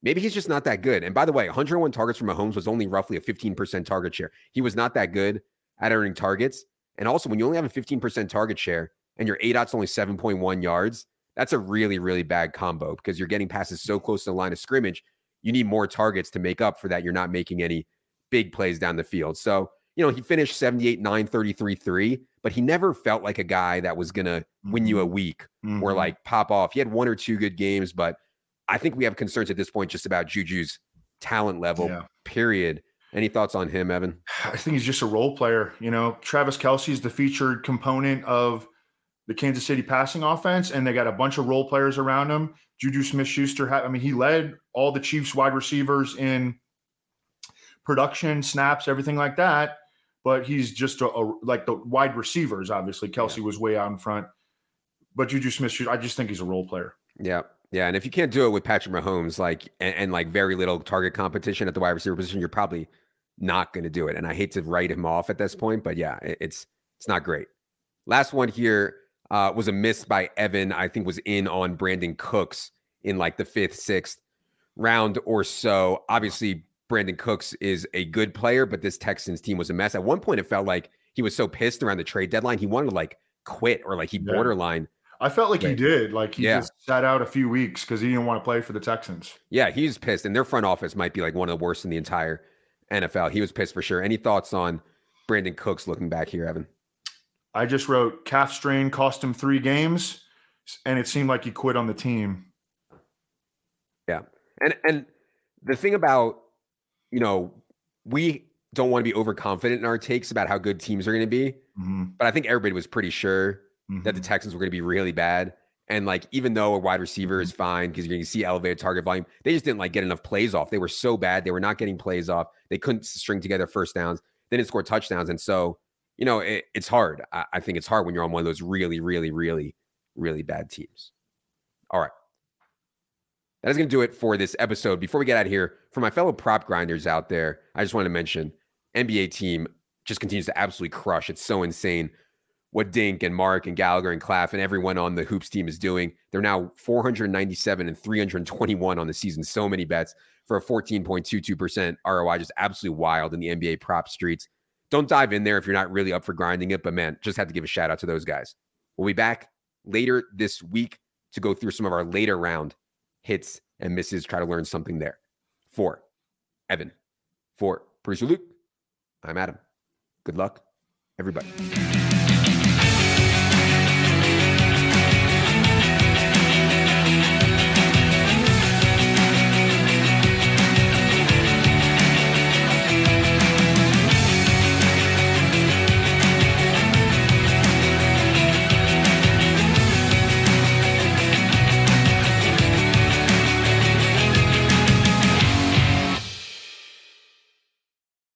Maybe 0.02 0.20
he's 0.20 0.34
just 0.34 0.48
not 0.48 0.64
that 0.64 0.82
good. 0.82 1.04
And 1.04 1.14
by 1.14 1.24
the 1.24 1.32
way, 1.32 1.46
101 1.46 1.92
targets 1.92 2.18
from 2.18 2.28
Mahomes 2.28 2.56
was 2.56 2.66
only 2.66 2.86
roughly 2.86 3.16
a 3.16 3.20
15% 3.20 3.84
target 3.84 4.14
share. 4.14 4.32
He 4.52 4.60
was 4.60 4.74
not 4.74 4.94
that 4.94 5.12
good 5.12 5.42
at 5.80 5.92
earning 5.92 6.14
targets. 6.14 6.64
And 6.98 7.08
also, 7.08 7.28
when 7.28 7.38
you 7.38 7.44
only 7.44 7.56
have 7.56 7.64
a 7.64 7.68
15% 7.68 8.28
target 8.28 8.58
share 8.58 8.92
and 9.16 9.28
your 9.28 9.38
ADOT's 9.38 9.74
only 9.74 9.86
7.1 9.86 10.62
yards, 10.62 11.06
that's 11.36 11.52
a 11.52 11.58
really, 11.58 11.98
really 11.98 12.22
bad 12.22 12.52
combo 12.52 12.96
because 12.96 13.18
you're 13.18 13.28
getting 13.28 13.48
passes 13.48 13.80
so 13.80 13.98
close 13.98 14.24
to 14.24 14.30
the 14.30 14.36
line 14.36 14.52
of 14.52 14.58
scrimmage. 14.58 15.02
You 15.42 15.52
need 15.52 15.66
more 15.66 15.86
targets 15.86 16.30
to 16.30 16.38
make 16.38 16.60
up 16.60 16.80
for 16.80 16.88
that. 16.88 17.02
You're 17.02 17.12
not 17.12 17.30
making 17.30 17.62
any 17.62 17.86
big 18.30 18.52
plays 18.52 18.78
down 18.78 18.96
the 18.96 19.04
field. 19.04 19.38
So 19.38 19.70
you 19.96 20.04
know, 20.04 20.12
he 20.12 20.22
finished 20.22 20.56
78, 20.56 21.00
9, 21.00 21.26
33, 21.26 21.74
3, 21.74 22.20
but 22.42 22.52
he 22.52 22.60
never 22.60 22.94
felt 22.94 23.22
like 23.22 23.38
a 23.38 23.44
guy 23.44 23.80
that 23.80 23.96
was 23.96 24.10
going 24.10 24.26
to 24.26 24.44
win 24.64 24.86
you 24.86 25.00
a 25.00 25.04
mm-hmm. 25.04 25.12
week 25.12 25.46
mm-hmm. 25.64 25.82
or 25.82 25.92
like 25.92 26.22
pop 26.24 26.50
off. 26.50 26.72
He 26.72 26.78
had 26.78 26.90
one 26.90 27.08
or 27.08 27.14
two 27.14 27.36
good 27.36 27.56
games, 27.56 27.92
but 27.92 28.16
I 28.72 28.78
think 28.78 28.96
we 28.96 29.04
have 29.04 29.16
concerns 29.16 29.50
at 29.50 29.58
this 29.58 29.70
point 29.70 29.90
just 29.90 30.06
about 30.06 30.26
Juju's 30.26 30.78
talent 31.20 31.60
level, 31.60 31.88
yeah. 31.88 32.04
period. 32.24 32.82
Any 33.12 33.28
thoughts 33.28 33.54
on 33.54 33.68
him, 33.68 33.90
Evan? 33.90 34.16
I 34.46 34.56
think 34.56 34.72
he's 34.72 34.84
just 34.84 35.02
a 35.02 35.06
role 35.06 35.36
player. 35.36 35.74
You 35.78 35.90
know, 35.90 36.16
Travis 36.22 36.56
Kelce 36.56 36.88
is 36.88 37.02
the 37.02 37.10
featured 37.10 37.64
component 37.64 38.24
of 38.24 38.66
the 39.26 39.34
Kansas 39.34 39.66
City 39.66 39.82
passing 39.82 40.22
offense, 40.22 40.70
and 40.70 40.86
they 40.86 40.94
got 40.94 41.06
a 41.06 41.12
bunch 41.12 41.36
of 41.36 41.48
role 41.48 41.68
players 41.68 41.98
around 41.98 42.30
him. 42.30 42.54
Juju 42.80 43.02
Smith 43.02 43.28
Schuster, 43.28 43.72
I 43.72 43.86
mean, 43.88 44.00
he 44.00 44.14
led 44.14 44.54
all 44.72 44.90
the 44.90 45.00
Chiefs 45.00 45.34
wide 45.34 45.52
receivers 45.52 46.16
in 46.16 46.58
production, 47.84 48.42
snaps, 48.42 48.88
everything 48.88 49.16
like 49.16 49.36
that. 49.36 49.76
But 50.24 50.46
he's 50.46 50.72
just 50.72 51.02
a, 51.02 51.08
a 51.10 51.32
like 51.42 51.66
the 51.66 51.74
wide 51.74 52.16
receivers. 52.16 52.70
Obviously, 52.70 53.10
Kelce 53.10 53.36
yeah. 53.36 53.44
was 53.44 53.58
way 53.58 53.76
out 53.76 53.90
in 53.90 53.98
front, 53.98 54.28
but 55.14 55.28
Juju 55.28 55.50
Smith, 55.50 55.78
I 55.90 55.98
just 55.98 56.16
think 56.16 56.30
he's 56.30 56.40
a 56.40 56.44
role 56.46 56.66
player. 56.66 56.94
Yeah, 57.20 57.42
yeah, 57.72 57.86
and 57.86 57.96
if 57.96 58.04
you 58.04 58.10
can't 58.10 58.30
do 58.30 58.46
it 58.46 58.50
with 58.50 58.64
Patrick 58.64 58.94
Mahomes, 58.94 59.38
like 59.38 59.72
and, 59.80 59.94
and 59.96 60.12
like 60.12 60.28
very 60.28 60.54
little 60.54 60.78
target 60.78 61.14
competition 61.14 61.66
at 61.68 61.74
the 61.74 61.80
wide 61.80 61.90
receiver 61.90 62.14
position, 62.14 62.38
you're 62.38 62.48
probably 62.48 62.86
not 63.38 63.72
going 63.72 63.84
to 63.84 63.90
do 63.90 64.08
it. 64.08 64.16
And 64.16 64.26
I 64.26 64.34
hate 64.34 64.52
to 64.52 64.62
write 64.62 64.90
him 64.90 65.06
off 65.06 65.30
at 65.30 65.38
this 65.38 65.54
point, 65.54 65.82
but 65.82 65.96
yeah, 65.96 66.18
it, 66.22 66.36
it's 66.40 66.66
it's 66.98 67.08
not 67.08 67.24
great. 67.24 67.48
Last 68.06 68.34
one 68.34 68.48
here 68.48 68.96
uh, 69.30 69.52
was 69.54 69.68
a 69.68 69.72
miss 69.72 70.04
by 70.04 70.28
Evan. 70.36 70.70
I 70.70 70.86
think 70.86 71.06
was 71.06 71.18
in 71.24 71.48
on 71.48 71.76
Brandin 71.76 72.16
Cooks 72.18 72.72
in 73.04 73.16
like 73.16 73.38
the 73.38 73.44
fifth, 73.44 73.74
sixth 73.74 74.18
round 74.76 75.18
or 75.24 75.42
so. 75.42 76.04
Obviously, 76.10 76.64
Brandin 76.90 77.16
Cooks 77.16 77.54
is 77.54 77.88
a 77.94 78.04
good 78.04 78.34
player, 78.34 78.66
but 78.66 78.82
this 78.82 78.98
Texans 78.98 79.40
team 79.40 79.56
was 79.56 79.70
a 79.70 79.74
mess. 79.74 79.94
At 79.94 80.04
one 80.04 80.20
point, 80.20 80.40
it 80.40 80.46
felt 80.46 80.66
like 80.66 80.90
he 81.14 81.22
was 81.22 81.34
so 81.34 81.48
pissed 81.48 81.82
around 81.82 81.96
the 81.96 82.04
trade 82.04 82.28
deadline, 82.28 82.58
he 82.58 82.66
wanted 82.66 82.90
to 82.90 82.94
like 82.94 83.18
quit 83.44 83.80
or 83.84 83.96
like 83.96 84.10
he 84.10 84.18
borderline 84.18 84.88
I 85.22 85.28
felt 85.28 85.50
like 85.50 85.62
he 85.62 85.76
did. 85.76 86.12
Like 86.12 86.34
he 86.34 86.42
yeah. 86.42 86.58
just 86.58 86.72
sat 86.84 87.04
out 87.04 87.22
a 87.22 87.26
few 87.26 87.48
weeks 87.48 87.82
because 87.82 88.00
he 88.00 88.08
didn't 88.08 88.26
want 88.26 88.40
to 88.40 88.44
play 88.44 88.60
for 88.60 88.72
the 88.72 88.80
Texans. 88.80 89.38
Yeah, 89.50 89.70
he's 89.70 89.96
pissed. 89.96 90.26
And 90.26 90.34
their 90.34 90.44
front 90.44 90.66
office 90.66 90.96
might 90.96 91.14
be 91.14 91.20
like 91.20 91.36
one 91.36 91.48
of 91.48 91.56
the 91.56 91.64
worst 91.64 91.84
in 91.84 91.92
the 91.92 91.96
entire 91.96 92.42
NFL. 92.90 93.30
He 93.30 93.40
was 93.40 93.52
pissed 93.52 93.72
for 93.72 93.82
sure. 93.82 94.02
Any 94.02 94.16
thoughts 94.16 94.52
on 94.52 94.82
Brandin 95.30 95.56
Cooks 95.56 95.86
looking 95.86 96.08
back 96.08 96.28
here, 96.28 96.44
Evan? 96.44 96.66
I 97.54 97.66
just 97.66 97.88
wrote 97.88 98.24
calf 98.24 98.52
strain 98.52 98.90
cost 98.90 99.22
him 99.22 99.32
three 99.32 99.60
games, 99.60 100.22
and 100.84 100.98
it 100.98 101.06
seemed 101.06 101.28
like 101.28 101.44
he 101.44 101.52
quit 101.52 101.76
on 101.76 101.86
the 101.86 101.94
team. 101.94 102.46
Yeah. 104.08 104.22
And 104.60 104.74
and 104.82 105.06
the 105.62 105.76
thing 105.76 105.94
about, 105.94 106.40
you 107.12 107.20
know, 107.20 107.54
we 108.04 108.46
don't 108.74 108.90
want 108.90 109.04
to 109.04 109.08
be 109.08 109.14
overconfident 109.14 109.78
in 109.78 109.84
our 109.84 109.98
takes 109.98 110.32
about 110.32 110.48
how 110.48 110.58
good 110.58 110.80
teams 110.80 111.06
are 111.06 111.12
going 111.12 111.22
to 111.22 111.28
be. 111.28 111.52
Mm-hmm. 111.80 112.04
But 112.18 112.26
I 112.26 112.32
think 112.32 112.46
everybody 112.46 112.72
was 112.72 112.88
pretty 112.88 113.10
sure 113.10 113.60
mm-hmm. 113.92 114.02
that 114.04 114.14
the 114.14 114.20
mm-hmm. 114.20 114.28
Texans 114.28 114.54
were 114.54 114.60
going 114.60 114.68
to 114.68 114.72
be 114.72 114.80
really 114.80 115.12
bad. 115.12 115.54
And 115.88 116.06
like, 116.06 116.26
even 116.30 116.54
though 116.54 116.74
a 116.74 116.78
wide 116.78 117.00
receiver 117.00 117.40
is 117.40 117.50
mm-hmm. 117.50 117.58
fine 117.58 117.90
because 117.90 118.06
you're 118.06 118.14
going 118.14 118.22
to 118.22 118.28
see 118.28 118.44
elevated 118.44 118.78
target 118.78 119.04
volume, 119.04 119.26
they 119.44 119.52
just 119.52 119.64
didn't 119.64 119.78
like 119.78 119.92
get 119.92 120.04
enough 120.04 120.22
plays 120.22 120.54
off. 120.54 120.70
They 120.70 120.78
were 120.78 120.88
so 120.88 121.16
bad. 121.16 121.44
They 121.44 121.50
were 121.50 121.60
not 121.60 121.78
getting 121.78 121.98
plays 121.98 122.28
off. 122.28 122.48
They 122.70 122.78
couldn't 122.78 123.04
string 123.04 123.40
together 123.40 123.66
first 123.66 123.94
downs. 123.94 124.20
They 124.50 124.56
didn't 124.56 124.68
score 124.68 124.82
touchdowns. 124.82 125.28
And 125.28 125.40
so, 125.40 125.78
you 126.16 126.24
know, 126.24 126.40
it, 126.40 126.64
it's 126.74 126.88
hard. 126.88 127.22
I, 127.32 127.44
I 127.52 127.60
think 127.60 127.78
it's 127.78 127.86
hard 127.86 128.06
when 128.06 128.14
you're 128.14 128.24
on 128.24 128.32
one 128.32 128.40
of 128.40 128.46
those 128.46 128.62
really, 128.62 129.00
really, 129.00 129.30
really, 129.30 129.74
really 130.14 130.42
bad 130.42 130.70
teams. 130.70 131.12
All 131.90 132.00
right. 132.00 132.10
That 133.62 133.70
is 133.70 133.76
going 133.76 133.88
to 133.88 133.94
do 133.94 134.00
it 134.00 134.14
for 134.14 134.36
this 134.36 134.56
episode. 134.58 134.98
Before 134.98 135.20
we 135.20 135.24
get 135.24 135.36
out 135.36 135.46
of 135.46 135.52
here, 135.52 135.74
for 135.92 136.00
my 136.00 136.10
fellow 136.10 136.32
prop 136.32 136.66
grinders 136.66 137.06
out 137.06 137.28
there, 137.28 137.60
I 137.74 137.82
just 137.82 137.94
want 137.94 138.06
to 138.06 138.10
mention 138.10 138.52
NBA 138.96 139.30
team 139.30 139.68
just 140.04 140.20
continues 140.20 140.46
to 140.46 140.58
absolutely 140.58 140.96
crush. 140.96 141.30
It's 141.30 141.42
so 141.42 141.62
insane 141.62 142.10
what 142.72 142.90
Dink 142.90 143.22
and 143.22 143.34
Mark 143.34 143.66
and 143.66 143.76
Gallagher 143.76 144.12
and 144.12 144.20
Claff 144.20 144.54
and 144.54 144.60
everyone 144.60 144.98
on 144.98 145.14
the 145.14 145.24
Hoops 145.24 145.48
team 145.48 145.68
is 145.68 145.78
doing. 145.78 146.12
They're 146.30 146.40
now 146.40 146.72
497 146.74 147.86
and 147.86 147.96
321 147.96 148.98
on 148.98 149.06
the 149.06 149.14
season. 149.14 149.44
So 149.44 149.68
many 149.68 149.84
bets 149.84 150.14
for 150.46 150.56
a 150.56 150.62
14.22% 150.62 151.96
ROI. 152.06 152.38
Just 152.38 152.52
absolutely 152.56 152.98
wild 152.98 153.34
in 153.34 153.40
the 153.40 153.48
NBA 153.48 153.80
prop 153.80 154.08
streets. 154.08 154.48
Don't 154.90 155.08
dive 155.08 155.32
in 155.32 155.44
there 155.44 155.58
if 155.58 155.66
you're 155.66 155.74
not 155.74 155.92
really 155.92 156.12
up 156.12 156.24
for 156.24 156.32
grinding 156.32 156.70
it. 156.70 156.82
But 156.82 156.94
man, 156.94 157.18
just 157.22 157.36
had 157.36 157.46
to 157.48 157.54
give 157.54 157.64
a 157.64 157.68
shout 157.68 157.90
out 157.90 157.98
to 158.00 158.06
those 158.06 158.24
guys. 158.24 158.54
We'll 158.96 159.06
be 159.06 159.12
back 159.12 159.50
later 159.84 160.24
this 160.34 160.62
week 160.62 160.98
to 161.32 161.40
go 161.40 161.54
through 161.54 161.70
some 161.72 161.86
of 161.86 161.92
our 161.92 162.04
later 162.04 162.38
round 162.38 162.74
hits 163.22 163.60
and 163.80 163.94
misses, 163.94 164.24
try 164.24 164.38
to 164.38 164.46
learn 164.46 164.64
something 164.64 164.98
there. 164.98 165.18
For 165.70 166.02
Evan, 166.68 166.92
for 167.56 167.82
producer 168.02 168.26
Luke, 168.26 168.42
I'm 169.22 169.38
Adam. 169.38 169.58
Good 170.24 170.36
luck, 170.36 170.62
everybody. 171.18 171.48